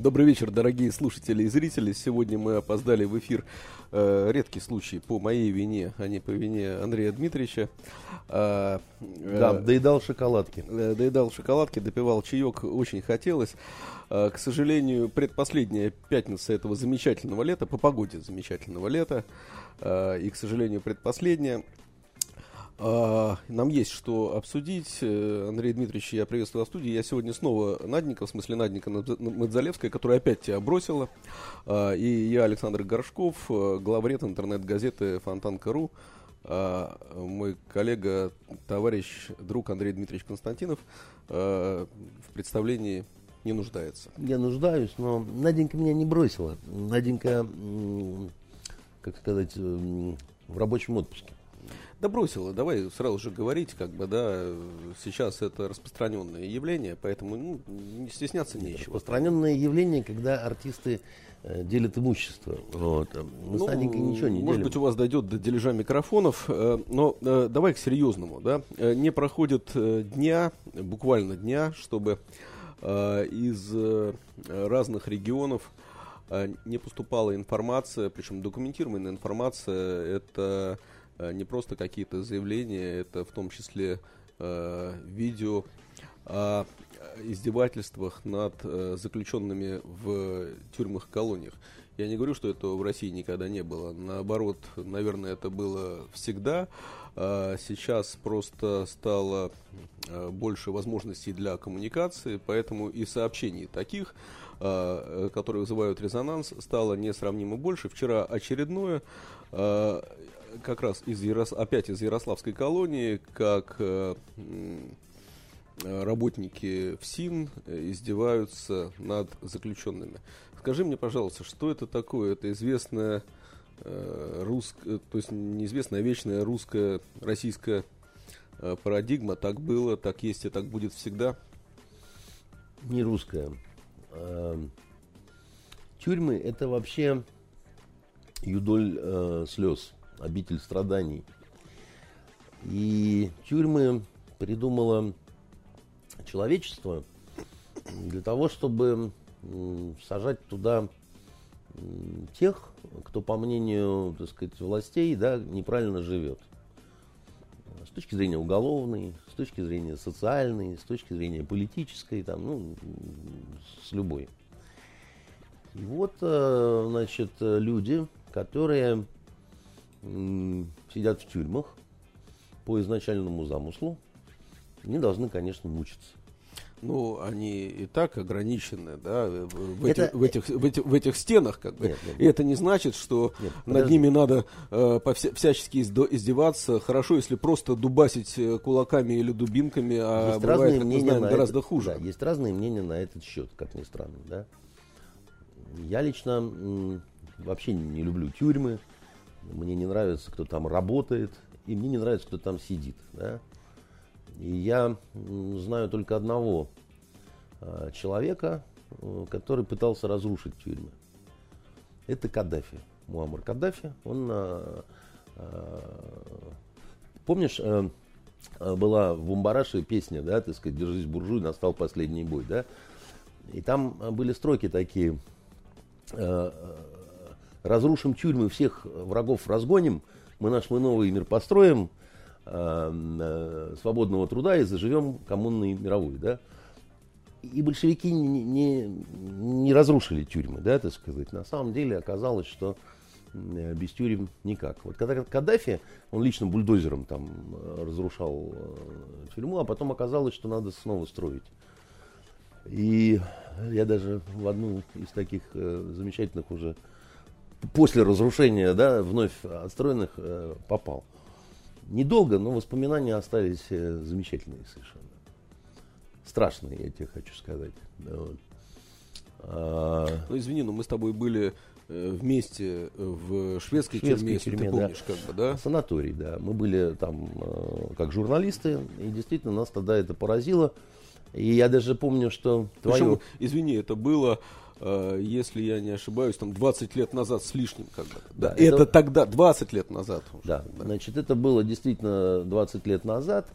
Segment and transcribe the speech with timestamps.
[0.00, 1.92] Добрый вечер, дорогие слушатели и зрители.
[1.92, 3.44] Сегодня мы опоздали в эфир.
[3.92, 7.68] Э, редкий случай по моей вине, а не по вине Андрея Дмитриевича.
[8.26, 10.64] А, э, Да, доедал шоколадки.
[10.66, 13.52] э, доедал шоколадки, допивал чаек, очень хотелось.
[14.08, 19.26] А, К сожалению, предпоследняя пятница этого замечательного лета, по погоде замечательного лета,
[19.80, 21.62] а, и, к сожалению, предпоследняя.
[22.82, 24.98] А, Нам есть что обсудить.
[25.02, 26.88] Э, Андрей Дмитриевич, я приветствую вас в студии.
[26.90, 31.10] Я сегодня снова Наденька, в смысле Наденька Надз- Мадзалевская, которая опять тебя бросила.
[31.66, 35.90] А, И я, Александр Горшков, э, главред интернет-газеты Фонтанка.ру.
[36.44, 38.32] А, Мой коллега,
[38.66, 40.78] товарищ, друг Андрей Дмитриевич Константинов
[41.28, 41.86] э,
[42.26, 43.04] в представлении
[43.44, 44.08] не нуждается.
[44.16, 46.56] Я нуждаюсь, но Наденька меня не бросила.
[46.66, 47.46] Наденька,
[49.02, 50.16] как сказать, в
[50.56, 51.34] рабочем отпуске.
[52.00, 54.46] Да бросила, давай сразу же говорить, как бы, да,
[55.04, 58.78] сейчас это распространенное явление, поэтому ну, не стесняться нечего.
[58.78, 61.00] Распространенное явление, когда артисты
[61.42, 62.58] э, делят имущество.
[62.72, 63.10] Вот.
[63.14, 64.64] Мы с Ну, Наденькой ничего не Может делим.
[64.64, 68.62] быть, у вас дойдет до дележа микрофонов, э, но э, давай к серьезному, да.
[68.78, 72.18] Не проходит дня, буквально дня, чтобы
[72.82, 73.74] из
[74.48, 75.70] разных регионов
[76.64, 80.78] не поступала информация, причем документированная информация, это
[81.32, 84.00] не просто какие-то заявления, это в том числе
[84.38, 85.64] э, видео
[86.24, 86.64] о
[87.22, 91.54] издевательствах над э, заключенными в тюрьмах и колониях.
[91.96, 93.92] Я не говорю, что этого в России никогда не было.
[93.92, 96.68] Наоборот, наверное, это было всегда.
[97.14, 99.50] Сейчас просто стало
[100.08, 104.14] э, больше возможностей для коммуникации, поэтому и сообщений таких,
[104.60, 107.88] э, э, которые вызывают резонанс, стало несравнимо больше.
[107.88, 109.02] Вчера очередное,
[109.52, 110.02] э,
[110.62, 118.92] как раз из Ярос- опять из Ярославской колонии, как э, э, работники ФСИН э, издеваются
[118.98, 120.18] над заключенными.
[120.58, 122.32] Скажи мне, пожалуйста, что это такое?
[122.32, 123.22] Это известная
[123.80, 127.84] э, русская, то есть неизвестная, вечная русская, российская
[128.58, 129.36] э, парадигма.
[129.36, 131.36] Так было, так есть и так будет всегда.
[132.82, 133.52] Не русская.
[134.12, 134.58] А,
[135.98, 137.22] Тюрьмы это вообще
[138.42, 141.24] юдоль э, слез, обитель страданий.
[142.64, 144.02] И тюрьмы
[144.38, 145.12] придумало
[146.24, 147.04] человечество
[148.04, 149.10] для того, чтобы
[150.06, 150.88] сажать туда
[152.38, 152.68] тех,
[153.04, 156.38] кто, по мнению, так сказать, властей, да, неправильно живет.
[157.86, 162.74] С точки зрения уголовной, с точки зрения социальной, с точки зрения политической, там, ну,
[163.82, 164.28] с любой.
[165.74, 169.04] И вот, э, значит, э, люди, которые
[170.02, 171.66] сидят в тюрьмах
[172.64, 173.96] по изначальному замыслу,
[174.84, 176.08] они должны, конечно, мучиться.
[176.82, 181.16] Ну, они и так ограничены, да, в, Это- этих, в, этих, в, этих, в этих
[181.16, 181.88] стенах, как бы.
[181.88, 183.92] Нет, нет, И это не значит, что Нет, над подожди.
[183.92, 186.80] ними надо э, повся- всячески издеваться.
[186.80, 191.20] Хорошо, если просто дубасить э, кулаками или дубинками, а есть бывает, разные как мы знаем,
[191.22, 191.86] на гораздо этот, хуже.
[191.98, 194.46] Да, есть разные мнения на этот счет, как ни странно, да.
[195.86, 197.02] Я лично м,
[197.36, 198.78] вообще не люблю тюрьмы.
[199.52, 201.30] Мне не нравится, кто там работает,
[201.66, 203.40] и мне не нравится, кто там сидит, да.
[204.38, 206.68] И я знаю только одного
[207.60, 208.64] а, человека,
[209.02, 210.88] э, который пытался разрушить тюрьмы.
[212.06, 212.80] Это Каддафи.
[213.06, 213.92] Муаммар Каддафи.
[214.04, 214.84] Он а,
[215.36, 216.52] а,
[217.26, 217.88] помнишь, э,
[218.58, 222.64] была в Бумбараше песня, да, так сказать, «Держись, буржуй, настал последний бой», да?
[223.52, 225.18] И там были строки такие,
[226.12, 226.50] э,
[227.62, 230.02] «Разрушим тюрьмы, всех врагов разгоним,
[230.38, 231.90] мы наш мы новый мир построим,
[232.46, 236.38] э, э, свободного труда и заживем коммунной мировой», да?
[237.42, 241.32] И большевики не, не, не разрушили тюрьмы, да, так сказать.
[241.32, 242.76] На самом деле оказалось, что
[243.34, 244.82] э, без тюрем никак.
[244.84, 245.80] Вот когда Каддафи,
[246.10, 248.54] он лично бульдозером там э, разрушал
[249.34, 251.44] тюрьму, а потом оказалось, что надо снова строить.
[252.66, 253.20] И
[253.70, 256.76] я даже в одну из таких замечательных уже
[257.72, 261.04] после разрушения, да, вновь отстроенных э, попал.
[261.88, 265.00] Недолго, но воспоминания остались э, замечательные совершенно.
[266.24, 267.72] Страшные, я тебе хочу сказать.
[267.98, 268.36] Да, вот.
[269.40, 271.52] А, Ну, извини, но мы с тобой были
[271.88, 274.82] вместе в шведской, Шведской тюрьме, если тюрьме, ты да.
[274.82, 275.56] помнишь, как бы, да?
[275.56, 276.36] Санаторий, да.
[276.38, 280.72] Мы были там э, как журналисты, и действительно нас тогда это поразило.
[281.32, 283.16] И я даже помню, что твое...
[283.16, 284.38] Причем, извини, это было, э,
[285.20, 288.04] если я не ошибаюсь, там 20 лет назад с лишним бы.
[288.36, 290.24] Да, это, это- тогда, 20 лет назад.
[290.32, 290.42] уже.
[290.46, 293.46] Да, значит, это было действительно 20 лет назад.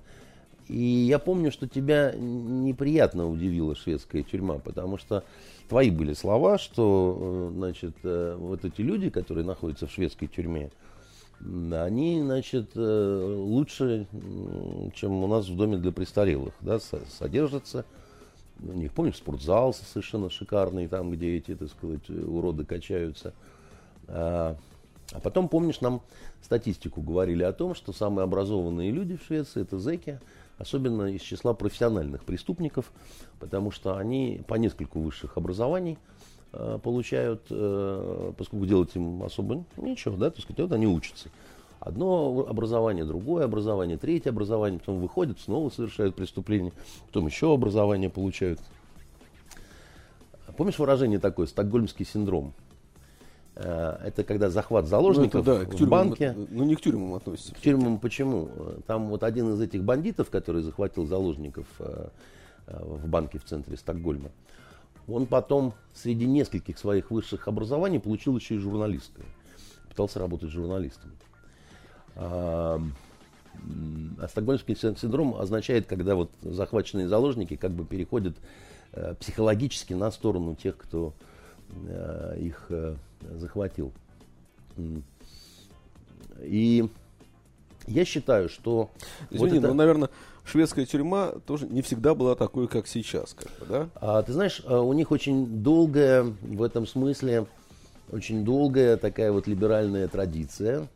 [0.68, 5.24] И я помню, что тебя неприятно удивила шведская тюрьма, потому что
[5.70, 10.72] твои были слова, что, э, значит, э, вот эти люди, которые находятся в шведской тюрьме,
[11.40, 14.08] они, значит, э, лучше,
[14.96, 17.86] чем у нас в доме для престарелых, да, со- содержатся.
[18.62, 23.34] У них, помнишь, спортзал совершенно шикарный, там, где эти, так сказать, уроды качаются.
[24.08, 24.56] А,
[25.12, 26.02] а потом, помнишь, нам
[26.42, 30.20] статистику говорили о том, что самые образованные люди в Швеции это зэки,
[30.58, 32.92] особенно из числа профессиональных преступников,
[33.40, 35.98] потому что они по нескольку высших образований
[36.54, 41.30] э, получают, э, поскольку делать им особо нечего, да, так сказать, вот они учатся.
[41.96, 46.74] Одно образование, другое образование, третье образование, потом выходят, снова совершают преступление,
[47.06, 48.60] потом еще образование получают.
[50.58, 52.54] Помнишь выражение такое, стокгольмский синдром?
[53.54, 56.30] Э, Это когда захват Ну, заложников это, да, к в тюрьмам, банке.
[56.32, 57.54] от- ну, не к тюрьмам относится.
[57.54, 58.50] К тюрьмам почему?
[58.88, 62.08] Там вот один из этих бандитов, который захватил заложников э,
[62.66, 64.32] э, в банке в центре Стокгольма,
[65.08, 69.26] он потом среди нескольких своих высших образований получил еще и журналистское.
[69.88, 71.12] Пытался работать журналистом.
[72.16, 72.82] А,
[74.30, 78.36] стокгольмский син- синдром означает, когда вот захваченные заложники как бы переходят
[78.94, 81.14] э, психологически на сторону тех, кто
[81.88, 82.96] э, их э,
[83.36, 83.92] захватил.
[86.42, 86.88] И
[87.88, 88.90] я считаю, что
[89.32, 90.10] вот Извини, это- ну, наверное,
[90.44, 93.90] шведская тюрьма тоже не всегда была такой, как сейчас, как бы, да?
[93.96, 97.46] А, ты знаешь, а, у них очень долгая, в этом смысле,
[98.12, 100.88] очень долгая такая вот либеральная традиция.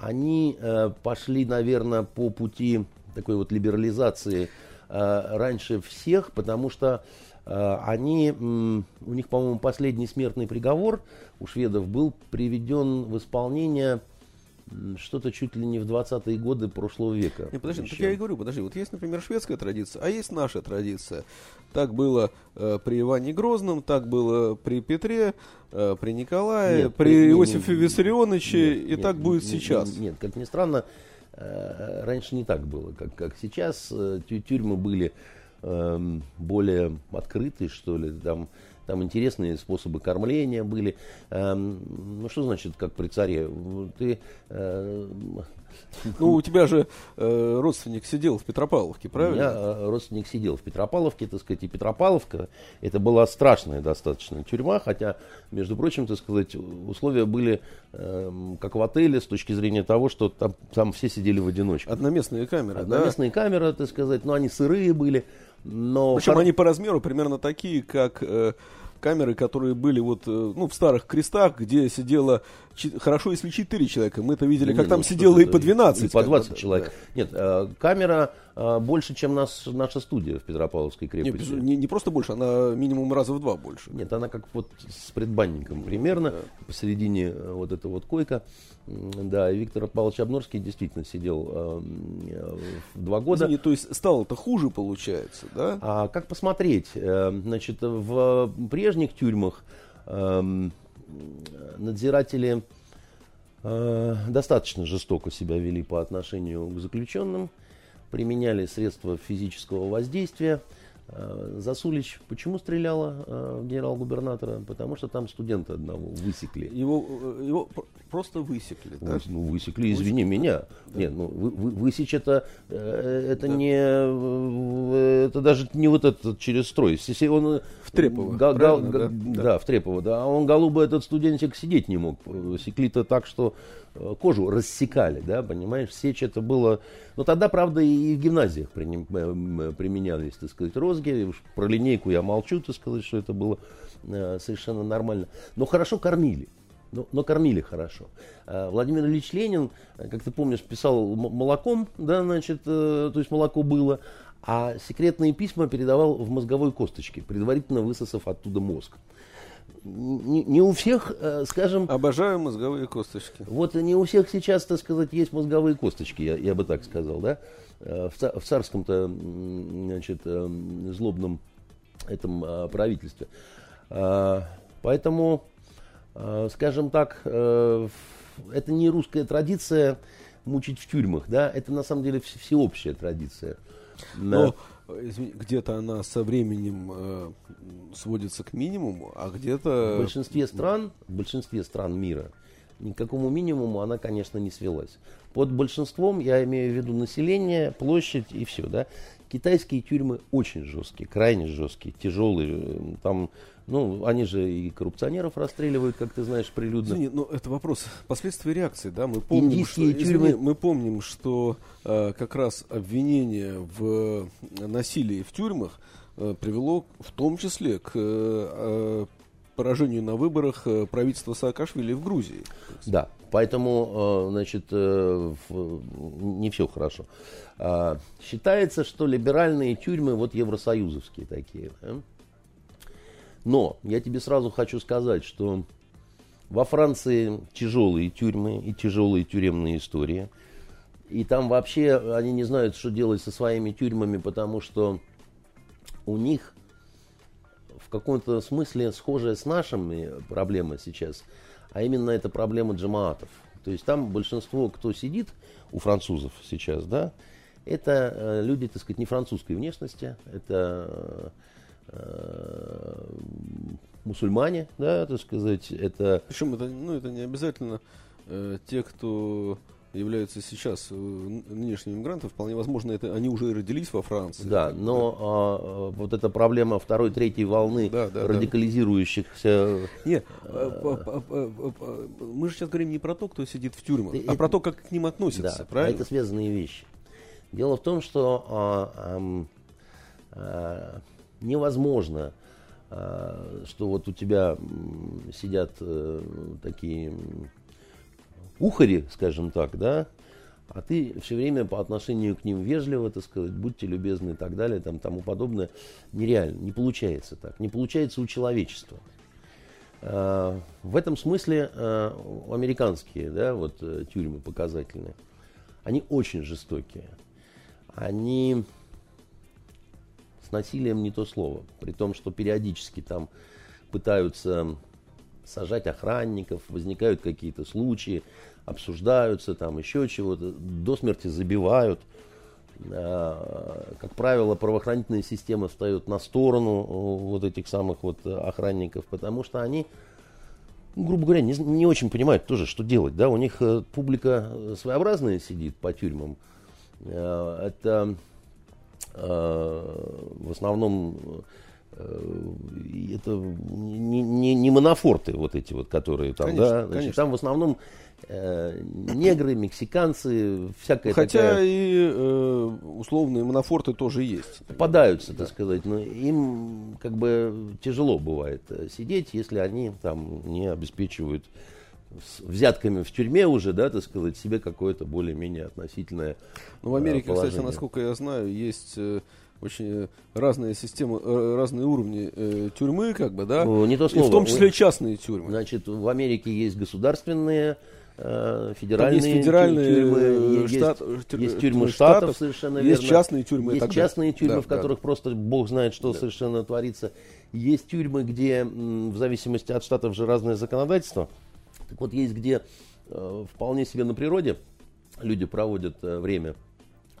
[0.00, 4.48] Они э, пошли, наверное, по пути такой вот либерализации
[4.88, 7.04] э, раньше всех, потому что
[7.46, 11.02] э, они, у них, по-моему, последний смертный приговор
[11.38, 14.00] у шведов был приведен в исполнение
[14.98, 17.48] что-то чуть ли не в 20-е годы прошлого века.
[17.52, 18.04] Не, подожди, ну, так еще.
[18.04, 21.24] я и говорю, подожди, вот есть, например, шведская традиция, а есть наша традиция.
[21.72, 25.34] Так было э, при Иване Грозном, так было при Петре,
[25.72, 29.50] э, при Николае, Нет, при не- Иосифе не- Виссарионовиче, нет, и нет, так будет нет,
[29.50, 29.88] сейчас.
[29.92, 30.84] Нет, нет, как ни странно,
[31.32, 33.88] э, раньше не так было, как, как сейчас.
[33.90, 35.12] Э, тю- Тюрьмы были
[35.66, 38.48] эм, более открытые, что ли, там,
[38.86, 40.96] там интересные способы кормления были.
[41.30, 43.48] Эм, ну, что значит, как при царе?
[43.98, 44.18] Ты,
[44.50, 45.08] э,
[46.18, 46.86] Ну, у тебя же
[47.16, 49.34] э, родственник сидел в Петропавловке, У правильно?
[49.34, 52.48] меня э, родственник сидел в Петропавловке, так сказать, и Петропавловка,
[52.80, 55.16] это была страшная достаточно тюрьма, хотя,
[55.50, 57.60] между прочим, так сказать, условия были
[57.92, 61.90] эм, как в отеле с точки зрения того, что там, там все сидели в одиночку.
[61.92, 62.96] Одноместные камеры, да?
[62.96, 65.24] Одноместные камеры, так сказать, но они сырые были,
[65.64, 66.16] но...
[66.16, 68.52] Причем хор- они по размеру примерно такие, как э,
[69.00, 72.42] камеры, которые были вот, э, ну, в старых крестах, где сидело,
[72.74, 74.22] чи- хорошо, если 4 человека.
[74.22, 76.04] Мы это видели, Не, как ну, там сидело и по 12.
[76.04, 76.84] И по как бы, 20 да, человек.
[76.86, 76.92] да.
[77.20, 81.52] Нет, э, камера больше, чем нас, наша студия в Петропавловской Не, крепости.
[81.52, 83.90] без- не, не просто больше, она минимум раза в два больше.
[83.92, 86.32] Нет, она как вот с предбанником примерно,
[86.66, 88.42] посередине э, вот эта вот койка.
[88.86, 91.80] Да, и Виктор Павлович Обнорский действительно сидел э,
[92.94, 93.44] в два года.
[93.46, 95.78] Извини, то есть стало-то хуже получается, да?
[95.80, 96.88] А как посмотреть?
[96.94, 99.64] Э, Значит, в прежних тюрьмах
[100.06, 100.70] эм,
[101.78, 102.62] надзиратели
[103.62, 107.50] э, достаточно жестоко себя вели по отношению к заключенным,
[108.18, 110.62] применяли средства физического воздействия.
[111.08, 114.60] Э, Засулич почему стреляла э, в генерал-губернатора?
[114.64, 116.70] Потому что там студента одного высекли.
[116.72, 117.04] Его,
[117.40, 119.18] э, его пр- просто высекли, да?
[119.26, 120.62] Ну, высекли, извини меня.
[120.94, 126.68] Нет, ну, вы, вы- высечь это, это не, э, это даже не вот этот через
[126.68, 126.92] строй.
[127.04, 129.42] Если он, В Трепово, га- га- га- да?
[129.42, 129.58] да?
[129.58, 130.22] в Трепово, да.
[130.22, 132.20] А он, голубый, этот студентик сидеть не мог.
[132.64, 133.54] Секли-то так, что
[134.20, 135.94] кожу рассекали, да, понимаешь?
[135.94, 136.80] Сечь это было...
[137.16, 141.32] Но тогда, правда, и в гимназиях применялись, так сказать, розги.
[141.54, 143.58] Про линейку я молчу, так сказать, что это было
[144.04, 145.28] э, совершенно нормально.
[145.56, 146.48] Но хорошо кормили.
[146.94, 148.06] Но, но кормили хорошо.
[148.46, 153.30] А, Владимир Ильич Ленин, э, как ты помнишь, писал молоком, да, значит, э, то есть
[153.30, 154.00] молоко было,
[154.42, 158.96] а секретные письма передавал в мозговой косточке, предварительно высосав оттуда мозг.
[159.84, 163.44] Не, не у всех, э, скажем, Обожаю мозговые косточки.
[163.46, 167.20] вот не у всех сейчас, так сказать, есть мозговые косточки, я, я бы так сказал,
[167.20, 167.38] да.
[167.80, 171.38] Э, В, в царском-то, значит, эм, злобном
[172.08, 173.28] этом правительстве.
[174.82, 175.44] Поэтому
[176.14, 177.88] Э, скажем так, э,
[178.52, 179.98] это не русская традиция
[180.44, 183.56] мучить в тюрьмах, да, это на самом деле всеобщая традиция.
[184.16, 184.54] Но
[184.88, 187.32] где-то она со временем э,
[187.94, 189.96] сводится к минимуму, а где-то...
[189.96, 192.30] В большинстве стран, в большинстве стран мира
[192.80, 194.98] никакому минимуму она, конечно, не свелась.
[195.32, 198.86] Под большинством я имею в виду население, площадь и все, да.
[199.34, 202.96] Китайские тюрьмы очень жесткие, крайне жесткие, тяжелые.
[203.02, 203.30] Там
[203.66, 206.92] ну, они же и коррупционеров расстреливают, как ты знаешь, прилюдно.
[206.92, 209.08] Извини, но это вопрос последствий реакции, да?
[209.08, 210.28] Мы помним, Индийские что, тюрьмы...
[210.28, 214.28] извини, мы помним, что э, как раз обвинение в
[214.60, 215.80] насилии в тюрьмах
[216.16, 219.06] э, привело в том числе к э,
[219.56, 222.44] поражению на выборах э, правительства Саакашвили в Грузии.
[222.86, 227.04] Да, поэтому, э, значит, э, не все хорошо.
[227.58, 231.72] А, считается, что либеральные тюрьмы, вот евросоюзовские такие?
[233.44, 235.64] Но я тебе сразу хочу сказать, что
[236.48, 240.28] во Франции тяжелые тюрьмы и тяжелые тюремные истории.
[241.10, 245.00] И там вообще они не знают, что делать со своими тюрьмами, потому что
[246.06, 246.54] у них
[247.84, 251.24] в каком-то смысле схожая с нашими проблема сейчас,
[251.74, 253.28] а именно это проблема джамаатов.
[253.64, 255.28] То есть там большинство, кто сидит
[255.72, 257.12] у французов сейчас, да,
[257.66, 261.32] это э, люди, так сказать, не французской внешности, это
[261.88, 262.94] Э,
[264.04, 266.22] мусульмане, да, так сказать, это...
[266.28, 267.80] Причем это, ну, это не обязательно
[268.26, 269.58] э, те, кто
[269.94, 274.44] являются сейчас э, нынешними иммигрантами, вполне возможно, это они уже родились во Франции.
[274.44, 275.16] Да, но да.
[275.20, 279.80] А, вот эта проблема второй, третьей волны да, да, радикализирующихся...
[280.04, 280.10] Да.
[280.10, 280.26] Нет,
[282.20, 284.60] мы же сейчас говорим не про то, кто сидит в тюрьмах, это, а про то,
[284.60, 285.96] как к ним относятся, да, правильно?
[285.96, 286.84] это связанные вещи.
[287.52, 289.20] Дело в том, что а,
[290.32, 291.00] а,
[291.40, 292.32] невозможно,
[292.90, 294.56] а, что вот у тебя
[295.32, 296.22] сидят э,
[296.62, 297.12] такие
[298.58, 300.06] ухари, скажем так, да,
[300.68, 304.56] а ты все время по отношению к ним вежливо, так сказать, будьте любезны и так
[304.56, 305.70] далее, там, тому подобное,
[306.12, 308.98] нереально, не получается так, не получается у человечества.
[310.02, 315.14] А, в этом смысле а, американские, да, вот э, тюрьмы показательные,
[315.82, 317.08] они очень жестокие.
[317.94, 318.64] Они
[320.42, 321.62] с насилием не то слово.
[321.80, 323.28] При том, что периодически там
[323.90, 324.76] пытаются
[325.46, 328.22] сажать охранников, возникают какие-то случаи,
[328.64, 332.00] обсуждаются там еще чего-то, до смерти забивают.
[332.90, 339.60] А, как правило, правоохранительная система встает на сторону вот этих самых вот охранников, потому что
[339.60, 339.86] они,
[340.96, 343.16] грубо говоря, не, не очень понимают тоже, что делать.
[343.16, 343.28] Да?
[343.28, 346.36] У них э, публика своеобразная сидит по тюрьмам.
[347.06, 348.16] А, это
[349.16, 349.82] Э,
[350.40, 351.40] в основном э,
[351.96, 357.22] это не, не, не монофорты вот эти вот, которые там, конечно, да, значит, конечно.
[357.22, 357.78] там в основном
[358.28, 361.64] э, негры, мексиканцы, всякая Хотя такая...
[361.64, 364.64] и э, условные монофорты тоже есть.
[364.66, 365.38] Попадаются, да.
[365.38, 371.44] так сказать, но им как бы тяжело бывает э, сидеть, если они там не обеспечивают
[372.14, 376.36] с взятками в тюрьме уже, да, так сказать, себе какое-то более-менее относительное
[376.82, 377.50] Ну, в Америке, положение.
[377.50, 379.20] кстати, насколько я знаю, есть э,
[379.64, 383.64] очень разные системы, э, разные уровни э, тюрьмы, как бы, да?
[383.64, 384.24] Ну, не то слово.
[384.24, 385.50] И в том числе частные тюрьмы.
[385.50, 387.76] Значит, в Америке есть государственные
[388.16, 393.08] э, федеральные, есть федеральные тюрьмы, штат, есть, есть тюрьмы штатов, штатов, совершенно есть верно.
[393.08, 393.74] частные тюрьмы.
[393.74, 395.02] Есть частные тюрьмы, да, в которых да.
[395.02, 396.18] просто бог знает, что да.
[396.18, 397.12] совершенно творится.
[397.52, 401.28] Есть тюрьмы, где в зависимости от штатов же разное законодательство.
[401.88, 402.62] Так вот, есть где
[403.08, 404.56] э, вполне себе на природе
[405.20, 406.54] люди проводят э, время,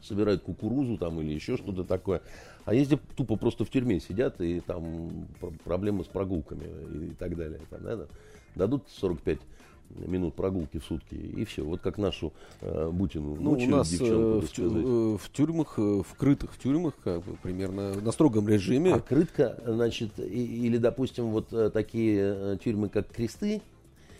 [0.04, 2.22] собирают кукурузу там или еще что-то такое.
[2.64, 5.26] А есть где тупо просто в тюрьме сидят и там
[5.64, 7.60] проблемы с прогулками и, и так далее.
[7.70, 8.06] Там, да,
[8.54, 9.38] дадут 45
[10.06, 11.62] минут прогулки в сутки и все.
[11.62, 16.02] Вот как нашу э, Бутину ну, у нас э, в, тю, э, в тюрьмах, э,
[16.02, 18.94] в крытых тюрьмах, как бы примерно на строгом режиме.
[18.94, 23.62] А крытка, значит, и, или, допустим, вот такие тюрьмы, как кресты,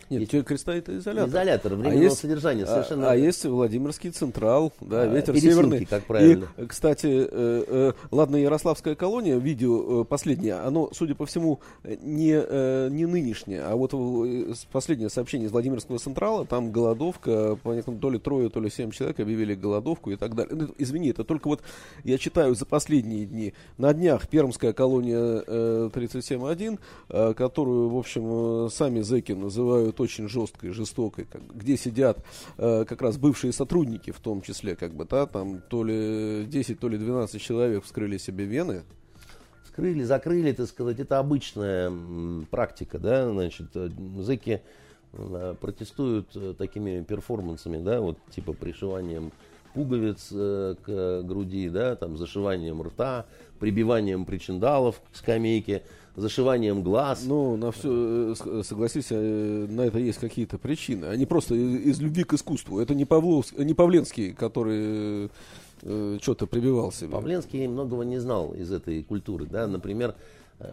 [0.09, 0.45] нет, есть...
[0.45, 1.29] креста это изолятор.
[1.29, 2.63] Изолятор временного а есть, содержания.
[2.63, 3.09] А, совершенно...
[3.09, 5.85] А, а есть Владимирский Централ, да, а, ветер северный.
[5.85, 6.47] как правильно.
[6.57, 12.33] И, кстати, э, э, ладно, Ярославская колония, видео э, последнее, оно, судя по всему, не,
[12.33, 17.99] э, не нынешнее, а вот э, последнее сообщение из Владимирского Централа, там голодовка, по некоторым,
[17.99, 20.55] то ли трое, то ли семь человек объявили голодовку и так далее.
[20.55, 21.61] Ну, извини, это только вот
[22.03, 23.53] я читаю за последние дни.
[23.77, 30.01] На днях Пермская колония э, 37.1, э, которую, в общем, э, сами зэки называют будет
[30.01, 32.19] очень жесткой, жестокой, как, где сидят
[32.57, 36.79] э, как раз бывшие сотрудники, в том числе, как бы, да, там то ли 10,
[36.79, 38.83] то ли 12 человек вскрыли себе вены.
[39.67, 41.91] Скрыли, закрыли, так сказать, это обычная
[42.49, 44.61] практика, да, значит, э, зэки
[45.13, 49.31] э, протестуют э, такими перформансами, да, вот типа пришиванием
[49.73, 53.25] пуговиц к груди, да, там зашиванием рта,
[53.59, 55.83] прибиванием причиндалов к скамейке,
[56.15, 57.23] зашиванием глаз.
[57.25, 61.05] Ну, на все, согласись, на это есть какие-то причины.
[61.05, 62.79] Они просто из любви к искусству.
[62.79, 65.29] Это не, Павлов, не Павленский, который
[65.81, 67.09] э, что-то прибивал себе.
[67.09, 69.45] Павленский многого не знал из этой культуры.
[69.45, 69.67] Да?
[69.67, 70.15] Например,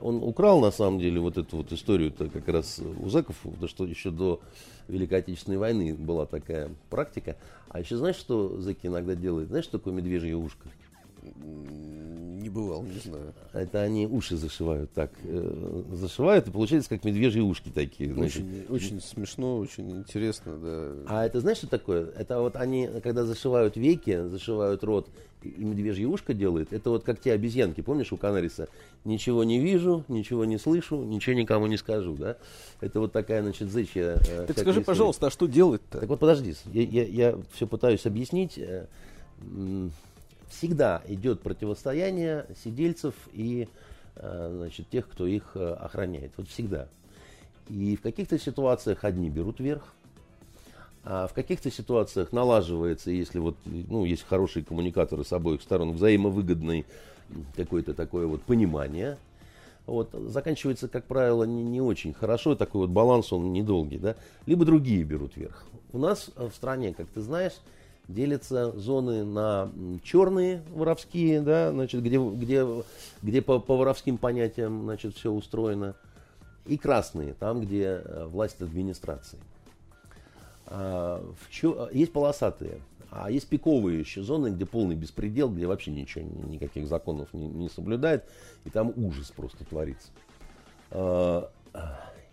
[0.00, 3.84] он украл на самом деле вот эту вот историю-то как раз у зэков, потому что
[3.84, 4.40] еще до
[4.88, 7.36] Великой Отечественной войны была такая практика.
[7.68, 9.48] А еще знаешь, что зэки иногда делают?
[9.48, 10.68] Знаешь, что такое медвежье ушко?
[11.22, 13.32] Не бывал, не знаю.
[13.52, 15.12] Это они уши зашивают так.
[15.22, 18.12] Э, зашивают, и получается как медвежьи ушки такие.
[18.14, 20.92] Очень, очень смешно, очень интересно, да.
[21.06, 22.10] А это знаешь, что такое?
[22.16, 25.08] Это вот они, когда зашивают веки, зашивают рот,
[25.44, 28.68] и медвежье ушко делают, это вот как те обезьянки, помнишь, у Канариса?
[29.04, 32.36] Ничего не вижу, ничего не слышу, ничего никому не скажу, да?
[32.80, 34.18] Это вот такая, значит, зычья...
[34.28, 36.00] Э, так скажи, пожалуйста, а что делать-то?
[36.00, 38.86] Так вот, подожди, я, я, я все пытаюсь объяснить э,
[40.52, 43.68] всегда идет противостояние сидельцев и
[44.16, 46.32] э, значит, тех, кто их э, охраняет.
[46.36, 46.88] Вот всегда.
[47.68, 49.94] И в каких-то ситуациях одни берут верх,
[51.04, 56.86] а в каких-то ситуациях налаживается, если вот, ну, есть хорошие коммуникаторы с обоих сторон, взаимовыгодный
[57.56, 59.18] какое-то такое вот понимание,
[59.86, 64.14] вот, заканчивается, как правило, не, не очень хорошо, такой вот баланс, он недолгий, да,
[64.46, 65.64] либо другие берут верх.
[65.92, 67.54] У нас в стране, как ты знаешь,
[68.08, 69.70] делятся зоны на
[70.02, 72.66] черные воровские, да, значит, где, где,
[73.22, 75.94] где по, по воровским понятиям значит, все устроено,
[76.66, 79.38] и красные, там, где э, власть администрации.
[80.66, 82.80] А, в чё, есть полосатые,
[83.10, 87.68] а есть пиковые еще зоны, где полный беспредел, где вообще ничего, никаких законов не, не
[87.68, 88.24] соблюдает,
[88.64, 90.08] и там ужас просто творится.
[90.90, 91.50] А,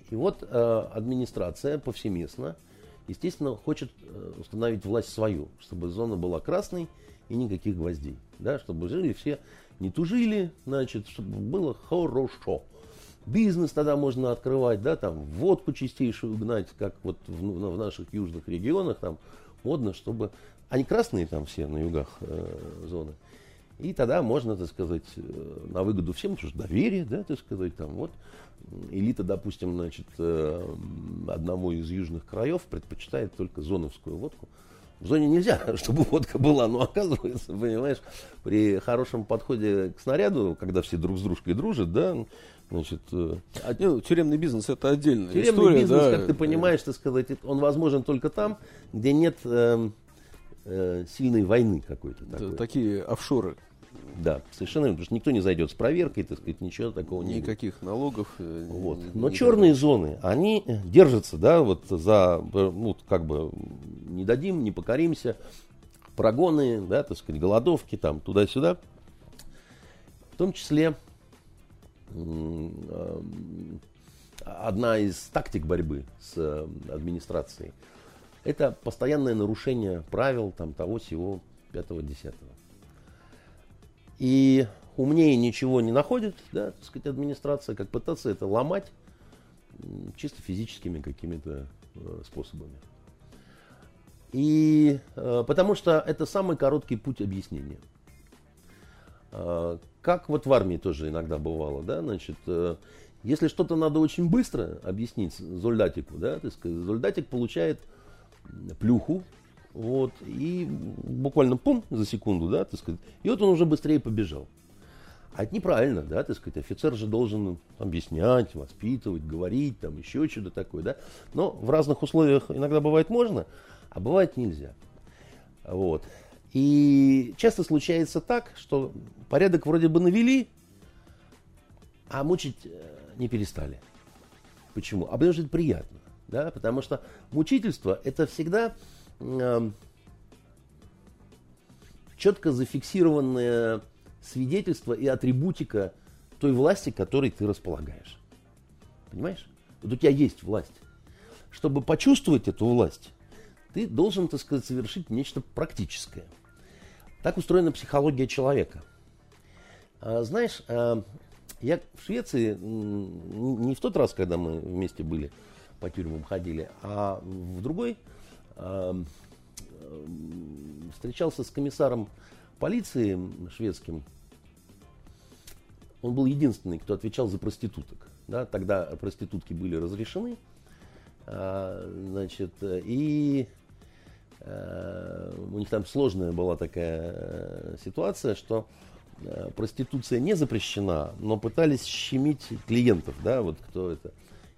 [0.09, 2.55] и вот а, администрация повсеместно–
[3.09, 6.87] естественно, хочет э, установить власть свою, чтобы зона была красной
[7.27, 8.15] и никаких гвоздей.
[8.37, 9.39] Да, чтобы жили все,
[9.79, 12.63] не тужили, значит, чтобы было хорошо.
[13.25, 18.47] Бизнес тогда можно открывать, да, там водку чистейшую гнать, как вот в, в наших южных
[18.47, 19.17] регионах, там
[19.63, 20.31] модно, чтобы...
[20.69, 23.13] Они красные там все на югах э, зоны.
[23.79, 27.75] И тогда можно, так сказать, э, на выгоду всем, потому что доверие, да, так сказать,
[27.75, 28.11] там вот
[28.91, 30.75] элита, допустим, значит, э,
[31.27, 34.47] одного из южных краев предпочитает только зоновскую водку.
[34.99, 37.99] В зоне нельзя, чтобы водка была, но оказывается, понимаешь,
[38.43, 42.17] при хорошем подходе к снаряду, когда все друг с дружкой дружат, да,
[42.69, 43.01] значит...
[43.11, 45.81] Э, а, ну, тюремный бизнес это отдельная тюремный история.
[45.81, 48.57] бизнес, да, как ты понимаешь, так сказать, он возможен только там,
[48.91, 49.89] где нет э,
[50.65, 52.25] э, сильной войны какой-то.
[52.25, 52.55] Такой.
[52.55, 53.55] Такие офшоры.
[54.17, 57.75] Да, совершенно потому что никто не зайдет с проверкой, так сказать, ничего такого не Никаких
[57.75, 57.83] будет.
[57.83, 58.27] налогов.
[58.39, 58.99] Э, вот.
[59.13, 63.51] Но черные зоны, они держатся, да, вот за, ну, как бы,
[64.07, 65.37] не дадим, не покоримся,
[66.15, 68.77] прогоны, да, так сказать, голодовки, там, туда-сюда.
[70.33, 70.95] В том числе
[72.11, 73.21] э,
[74.43, 77.71] одна из тактик борьбы с э, администрацией–
[78.43, 81.39] это постоянное нарушение правил там, того, всего,
[81.71, 82.51] пятого-десятого.
[84.19, 88.91] И умнее ничего не находит, да, так сказать, администрация, как пытаться это ломать
[90.17, 92.75] чисто физическими какими-то э, способами.
[94.33, 97.77] И э, потому что это самый короткий путь объяснения.
[99.31, 102.75] Э, как вот в армии тоже иногда бывало, да, значит, э,
[103.23, 107.79] если что-то надо очень быстро объяснить зольдатику, да, так сказать, зольдатик получает
[108.79, 109.23] плюху,
[109.79, 114.49] вот, и буквально пум за секунду, да, так сказать, и вот он уже быстрее побежал.
[115.33, 120.49] А это неправильно, да, так сказать, офицер же должен объяснять, воспитывать, говорить, там еще что-то
[120.49, 120.97] такое, да.
[121.33, 123.45] Но в разных условиях иногда бывает можно,
[123.89, 124.73] а бывает нельзя.
[125.63, 126.03] Вот.
[126.51, 128.91] И часто случается так, что
[129.29, 130.49] порядок вроде бы навели,
[132.09, 133.79] а мучить э, не перестали.
[134.73, 135.05] Почему?
[135.05, 135.99] А потому что это приятно.
[136.27, 136.51] Да?
[136.51, 138.75] Потому что мучительство это всегда
[142.17, 143.81] четко зафиксированное
[144.21, 145.93] свидетельство и атрибутика
[146.39, 148.17] той власти, которой ты располагаешь.
[149.11, 149.49] Понимаешь?
[149.81, 150.73] Вот у тебя есть власть.
[151.51, 153.11] Чтобы почувствовать эту власть,
[153.73, 156.25] ты должен, так сказать, совершить нечто практическое.
[157.23, 158.83] Так устроена психология человека.
[160.01, 161.03] А, знаешь, а,
[161.61, 165.31] я в Швеции не в тот раз, когда мы вместе были,
[165.79, 167.97] по тюрьмам ходили, а в другой
[170.93, 172.07] встречался с комиссаром
[172.59, 173.17] полиции
[173.55, 174.03] шведским.
[176.01, 177.97] он был единственный, кто отвечал за проституток.
[178.27, 178.45] Да?
[178.45, 180.37] Тогда проститутки были разрешены.
[181.25, 183.47] А, значит, и
[184.41, 188.65] а, у них там сложная была такая э, ситуация, что
[189.21, 194.11] э, проституция не запрещена, но пытались щемить клиентов, да, вот кто это.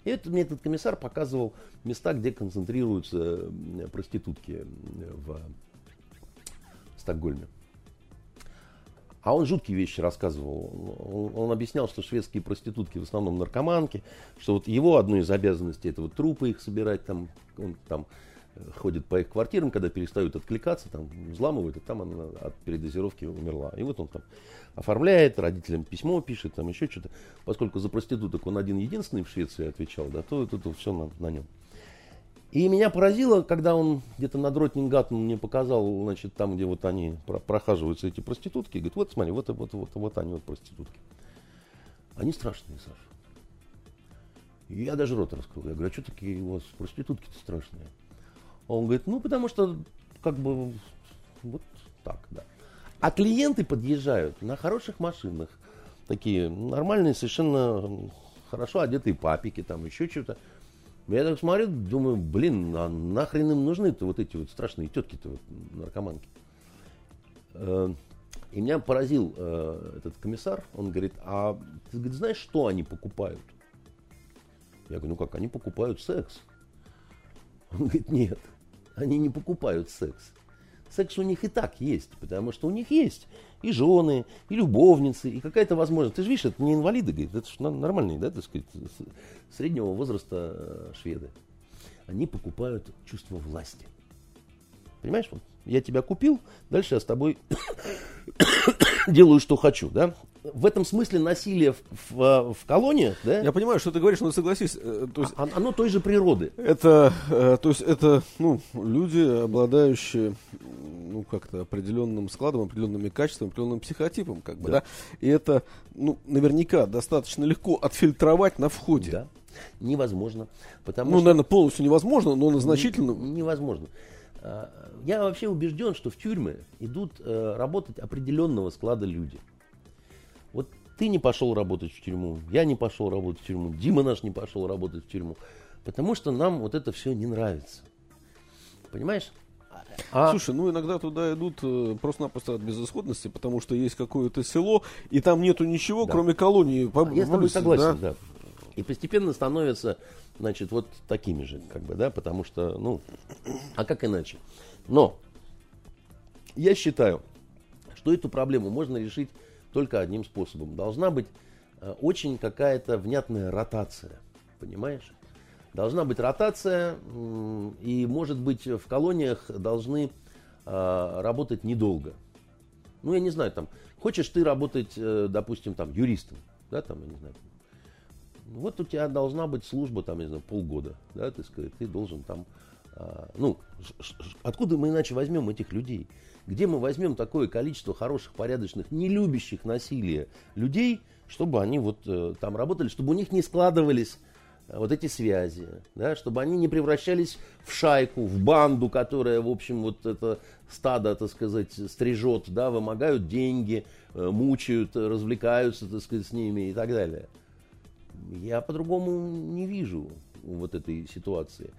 [0.04, 1.52] И это мне этот комиссар показывал
[1.84, 3.50] места, где концентрируются
[3.92, 4.66] проститутки
[5.24, 5.40] в
[6.96, 7.46] Стокгольме.
[9.22, 10.96] А он жуткие вещи рассказывал.
[10.98, 14.02] Он, он объяснял, что шведские проститутки в основном наркоманки,
[14.38, 18.06] что вот его одной из обязанностей это вот трупы их собирать, там, он там
[18.56, 23.24] э, ходит по их квартирам, когда перестают откликаться, там взламывают, и там она от передозировки
[23.24, 23.72] умерла.
[23.76, 24.22] И вот он там
[24.74, 27.10] оформляет, родителям письмо пишет, там еще что-то.
[27.44, 31.10] Поскольку за проституток он один единственный в Швеции отвечал, да, то это, это все на,
[31.18, 31.44] на нем.
[32.52, 37.16] И меня поразило, когда он где-то на Дротнингаттен мне показал, значит, там, где вот они
[37.46, 40.98] прохаживаются, эти проститутки, говорит, вот смотри, вот, вот, вот, вот они, вот проститутки.
[42.14, 42.96] Они страшные, Саша.
[44.68, 45.64] И я даже рот раскрыл.
[45.66, 47.86] Я говорю, а что такие у вас проститутки-то страшные?
[48.68, 49.76] А он говорит, ну, потому что,
[50.22, 50.74] как бы,
[51.42, 51.62] вот
[52.04, 52.44] так, да.
[53.02, 55.48] А клиенты подъезжают на хороших машинах,
[56.06, 58.08] такие нормальные, совершенно
[58.48, 60.38] хорошо одетые папики, там еще что-то.
[61.08, 65.40] Я так смотрю, думаю, блин, а нахрен им нужны-то вот эти вот страшные тетки-то, вот,
[65.72, 66.28] наркоманки.
[67.54, 67.92] Э,
[68.52, 71.58] и меня поразил э, этот комиссар, он говорит, а
[71.90, 73.42] ты говорит, знаешь, что они покупают?
[74.88, 76.40] Я говорю, ну как, они покупают секс.
[77.72, 78.38] Он говорит, нет,
[78.94, 80.32] они не покупают секс
[80.94, 83.26] секс у них и так есть, потому что у них есть
[83.62, 86.16] и жены, и любовницы, и какая-то возможность.
[86.16, 88.66] Ты же видишь, это не инвалиды, говорит, это же нормальные, да, так сказать,
[89.56, 91.30] среднего возраста э, шведы.
[92.06, 93.86] Они покупают чувство власти.
[95.00, 97.38] Понимаешь, вот, я тебя купил, дальше я с тобой
[99.06, 100.14] делаю, что хочу, да?
[100.44, 101.78] в этом смысле насилие в,
[102.10, 103.40] в, в колониях, да?
[103.40, 104.76] Я понимаю, что ты говоришь, но согласись.
[104.80, 106.52] Э, то есть, а, оно той же природы.
[106.56, 110.34] Это, э, то есть это, ну, люди, обладающие,
[111.22, 114.80] ну, как-то определенным складом, определенными качествами, определенным психотипом, как бы, да.
[114.80, 114.84] да?
[115.20, 115.62] И это,
[115.94, 119.10] ну, наверняка достаточно легко отфильтровать на входе.
[119.10, 119.28] Да.
[119.80, 120.48] Невозможно.
[120.84, 121.24] Потому ну, что...
[121.24, 123.12] наверное, полностью невозможно, но значительно.
[123.12, 123.88] Невозможно.
[124.42, 124.70] А,
[125.04, 129.38] я вообще убежден, что в тюрьмы идут э, работать определенного склада люди.
[130.52, 134.22] Вот ты не пошел работать в тюрьму, я не пошел работать в тюрьму, Дима наш
[134.22, 135.36] не пошел работать в тюрьму,
[135.84, 137.82] потому что нам вот это все не нравится.
[138.90, 139.32] Понимаешь?
[140.10, 140.30] А...
[140.30, 145.20] Слушай, ну иногда туда идут э, просто-напросто от безысходности, потому что есть какое-то село, и
[145.20, 146.12] там нету ничего, да.
[146.12, 146.86] кроме колонии.
[146.86, 148.10] По- Я с тобой согласен, да?
[148.10, 148.14] да.
[148.76, 149.98] И постепенно становятся,
[150.38, 153.00] значит, вот такими же, как бы, да, потому что, ну,
[153.76, 154.38] а как иначе?
[154.88, 155.16] Но
[156.56, 157.22] я считаю,
[157.94, 159.28] что эту проблему можно решить
[159.72, 160.76] только одним способом.
[160.76, 161.26] Должна быть
[161.80, 164.20] э, очень какая-то внятная ротация,
[164.58, 165.12] понимаешь?
[165.74, 166.96] Должна быть ротация,
[167.80, 170.10] и, может быть, в колониях должны
[170.66, 172.12] э, работать недолго.
[173.02, 176.36] Ну, я не знаю, там, хочешь ты работать, э, допустим, там, юристом,
[176.70, 177.34] да, там, я не знаю,
[178.48, 181.86] вот у тебя должна быть служба, там, я не знаю, полгода, да, ты сказать, ты
[181.86, 182.44] должен там,
[183.34, 183.56] ну,
[184.42, 186.06] откуда мы иначе возьмем этих людей?
[186.46, 192.34] Где мы возьмем такое количество хороших, порядочных, не любящих насилия людей, чтобы они вот э,
[192.40, 194.18] там работали, чтобы у них не складывались
[194.68, 199.82] вот эти связи, да, чтобы они не превращались в шайку, в банду, которая, в общем,
[199.82, 200.38] вот это
[200.70, 206.72] стадо, так сказать, стрижет, да, вымогают деньги, э, мучают, развлекаются, так сказать, с ними и
[206.72, 207.28] так далее.
[208.30, 210.08] Я по-другому не вижу
[210.42, 211.70] вот этой ситуации.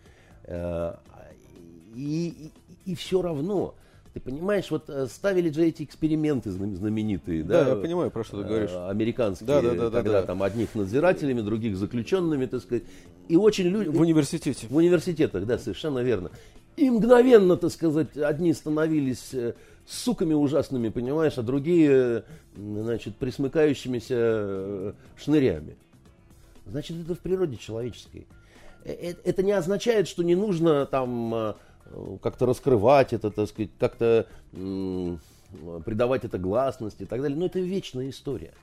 [1.95, 2.51] И,
[2.85, 3.75] и, и все равно
[4.13, 7.63] ты понимаешь, вот э, ставили же эти эксперименты знаменитые, да?
[7.63, 8.69] Да, я понимаю, про что ты говоришь.
[8.71, 10.27] Э, американские, да, да, да, когда да, да.
[10.27, 12.83] там одних надзирателями, других заключенными, так сказать.
[13.27, 13.89] И очень люди...
[13.89, 14.67] В университете.
[14.69, 16.29] В университетах, да, совершенно верно.
[16.77, 19.53] И мгновенно, так сказать, одни становились э,
[19.87, 22.23] суками ужасными, понимаешь, а другие,
[22.55, 25.75] значит, присмыкающимися шнырями.
[26.67, 28.27] Значит, это в природе человеческой.
[28.83, 31.55] Это не означает, что не нужно там
[32.21, 34.27] как-то раскрывать это, так сказать, как-то
[35.85, 37.37] придавать это гласности и так далее.
[37.37, 38.53] Но это вечная история.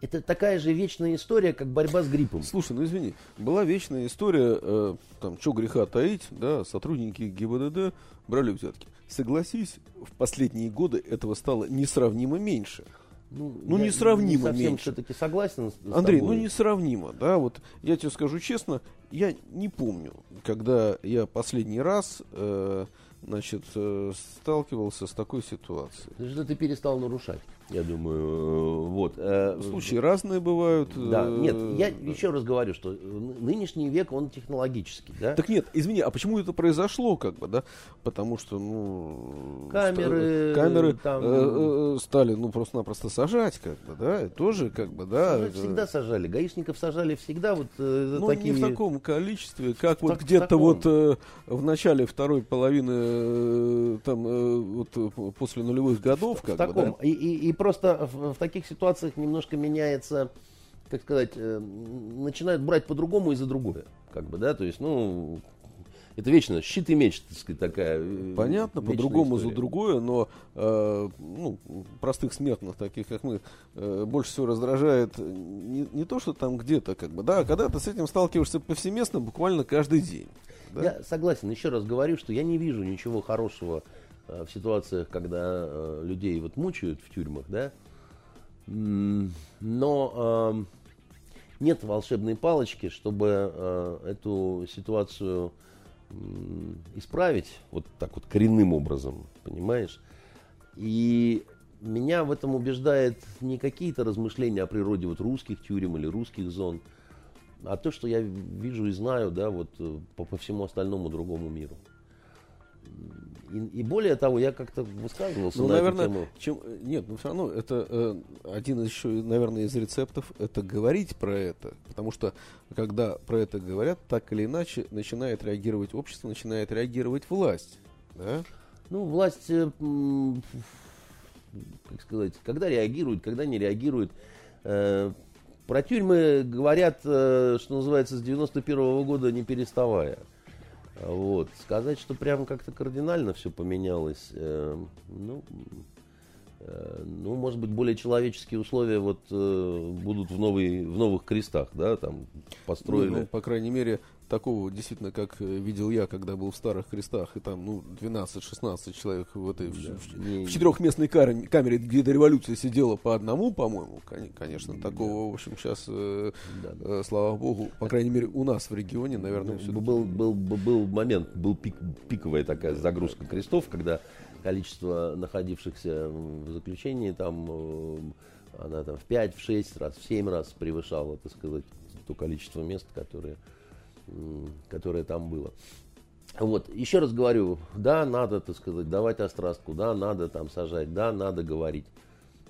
[0.00, 2.42] Это такая же вечная история, как борьба с гриппом.
[2.42, 7.94] Слушай, ну извини, была вечная история, э, там, что греха таить, да, сотрудники ГИБДД
[8.28, 8.86] брали взятки.
[9.08, 12.84] Согласись, в последние годы этого стало несравнимо меньше.
[13.30, 14.82] Ну, ну я несравнимо не меньше.
[14.82, 16.36] все-таки согласен с, Андрей, тобой.
[16.36, 20.12] ну несравнимо, да, вот я тебе скажу честно, я не помню,
[20.44, 22.86] когда я последний раз э,
[23.26, 26.30] значит, э, сталкивался с такой ситуацией.
[26.32, 28.18] Что ты перестал нарушать, я думаю.
[28.18, 29.14] э, Вот.
[29.16, 30.90] э, Случаи разные бывают.
[30.96, 35.34] Да, э, нет, я еще раз говорю, что нынешний век, он технологический, да?
[35.34, 37.64] Так нет, извини, а почему это произошло, как бы, да?
[38.02, 39.68] Потому что, ну...
[39.72, 44.22] Камеры, ста- камеры там- э, стали, ну, просто-напросто сажать, как бы, да?
[44.22, 45.38] И тоже, как бы, да...
[45.38, 46.28] Сажать всегда сажали.
[46.28, 48.54] Гаишников сажали всегда вот э, Ну, такие...
[48.54, 52.42] не в таком количестве, как В вот так- в где-то вот э, в начале второй
[52.42, 56.96] половины, э, там, э, вот после нулевых годов, в как бы, таком.
[57.00, 57.06] да?
[57.06, 60.30] И, и- и просто в, в таких ситуациях немножко меняется,
[60.90, 63.84] как сказать, э, начинают брать по-другому и за другое.
[64.12, 65.40] Как бы, да, то есть, ну,
[66.16, 67.98] это вечно щит и меч, так сказать, такая.
[68.00, 71.58] э, Понятно, по-другому за другое, но э, ну,
[72.00, 73.40] простых смертных, таких как мы,
[73.74, 77.68] э, больше всего раздражает не, не то, что там где-то, как бы, да, а когда
[77.68, 80.28] ты с этим сталкиваешься повсеместно, буквально каждый день.
[80.72, 80.82] да.
[80.82, 83.82] Я согласен, еще раз говорю, что я не вижу ничего хорошего
[84.28, 87.72] в ситуациях, когда э, людей вот мучают в тюрьмах, да.
[88.66, 90.66] Но эм,
[91.60, 95.52] нет волшебной палочки, чтобы э, эту ситуацию
[96.94, 100.00] исправить вот так вот коренным образом, понимаешь?
[100.76, 101.44] И
[101.80, 106.80] меня в этом убеждает не какие-то размышления о природе вот русских тюрем или русских зон,
[107.64, 111.48] а то, что я вижу и знаю, да, вот э, по, по всему остальному другому
[111.48, 111.76] миру.
[113.52, 116.28] И, и более того, я как-то высказывался Ну, на наверное, эту тему.
[116.38, 118.14] чем, нет, ну все равно это э,
[118.52, 122.32] один из еще, наверное, из рецептов это говорить про это, потому что
[122.74, 127.78] когда про это говорят, так или иначе начинает реагировать общество, начинает реагировать власть,
[128.14, 128.42] да?
[128.90, 129.70] Ну, власть, э,
[131.88, 134.10] как сказать, когда реагирует, когда не реагирует.
[134.64, 135.12] Э,
[135.66, 140.18] Про тюрьмы говорят, э, что называется, с 91 года не переставая.
[141.00, 141.48] Вот.
[141.60, 144.76] Сказать, что прям как-то кардинально все поменялось, э,
[145.08, 145.42] ну,
[146.60, 151.68] э, ну, может быть, более человеческие условия вот э, будут в, новый, в новых крестах,
[151.72, 152.26] да, там
[152.66, 153.08] построили.
[153.08, 156.86] Ну, ну, по крайней мере, такого действительно, как э, видел я, когда был в Старых
[156.88, 159.74] Крестах, и там, ну, 12-16 человек в этой, Да.
[159.96, 164.00] в, Не- в четырехместной кар- камере, где до революции сидела по одному, по-моему,
[164.36, 167.02] конечно, такого, в общем, сейчас, Да.
[167.04, 170.86] слава богу, по крайней мере, у нас в регионе, наверное, все был, был, был, был
[170.86, 171.74] момент, был пик,
[172.08, 174.00] пиковая такая загрузка крестов, когда
[174.42, 177.98] количество находившихся в заключении там, э,
[178.58, 181.64] она там в 5, в 6 раз, в 7 раз превышала, так сказать,
[182.06, 183.36] то количество мест, которые,
[184.68, 185.52] которое там было.
[186.38, 191.12] Вот, еще раз говорю, да, надо, так сказать, давать острастку, да, надо там сажать, да,
[191.12, 191.86] надо говорить.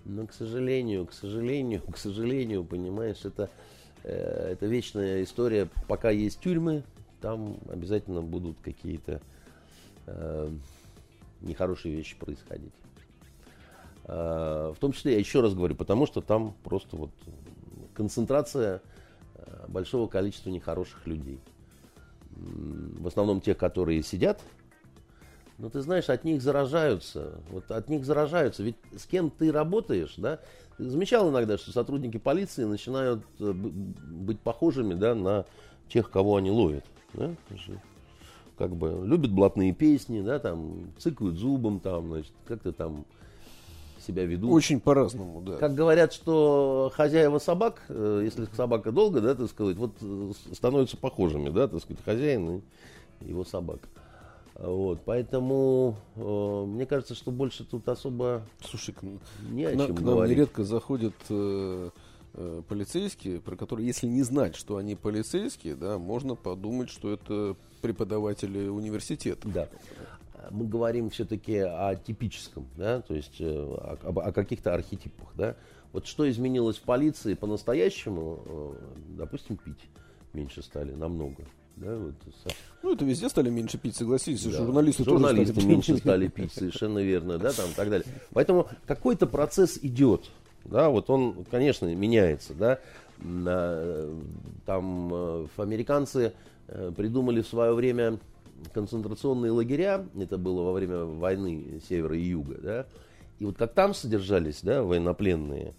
[0.04, 3.50] Но, к сожалению, к сожалению, к сожалению, понимаешь, это,
[4.02, 5.68] э, это вечная история.
[5.86, 6.82] Пока есть тюрьмы,
[7.20, 9.20] там обязательно будут какие-то
[10.06, 10.50] э,
[11.42, 12.72] нехорошие вещи происходить.
[14.04, 17.10] Э, в том числе, я еще раз говорю, потому что там просто вот
[17.92, 18.80] концентрация
[19.68, 21.40] большого количества нехороших людей.
[22.30, 24.40] В основном тех, которые сидят,
[25.58, 27.34] но ты знаешь, от них заражаются.
[27.50, 28.62] Вот от них заражаются.
[28.62, 30.40] Ведь с кем ты работаешь, да?
[30.76, 35.44] Ты замечал иногда, что сотрудники полиции начинают э, быть похожими, да, на
[35.88, 36.84] тех, кого они ловят.
[37.12, 37.30] Да?
[38.58, 43.04] Как бы любят блатные песни, да, там цыкают зубом, там, значит, как-то там
[44.04, 44.50] себя ведут.
[44.52, 45.56] Очень по-разному, да.
[45.56, 50.96] Как говорят, что хозяева собак, э, если собака долго, да, так сказать, вот э, становятся
[50.96, 52.62] похожими, да, так сказать, хозяин
[53.20, 53.88] и его собака.
[54.56, 59.02] Вот, поэтому э, мне кажется, что больше тут особо Слушай, к,
[59.50, 60.36] не о к чем к нам говорить.
[60.36, 61.90] нередко заходят э,
[62.34, 67.56] э, полицейские, про которые, если не знать, что они полицейские, да, можно подумать, что это
[67.82, 69.48] преподаватели университета.
[69.48, 69.68] Да.
[70.50, 75.56] Мы говорим все-таки о типическом, да, то есть э, о, о каких-то архетипах, да.
[75.92, 78.72] Вот что изменилось в полиции по-настоящему, э,
[79.18, 79.88] допустим, пить
[80.32, 81.44] меньше стали намного,
[81.76, 82.14] да, вот
[82.82, 84.44] Ну, это везде стали меньше пить, согласитесь.
[84.44, 84.58] Да.
[84.58, 88.06] Журналисты, Журналисты тоже стали меньше стали пить, совершенно верно, да, там и так далее.
[88.32, 90.30] Поэтому какой-то процесс идет,
[90.64, 92.80] да, вот он, конечно, меняется, да.
[93.22, 94.18] А,
[94.66, 96.32] Там э, американцы
[96.96, 98.18] придумали в свое время
[98.72, 102.86] концентрационные лагеря, это было во время войны севера и юга, да.
[103.38, 105.74] И вот как там содержались, да, военнопленные,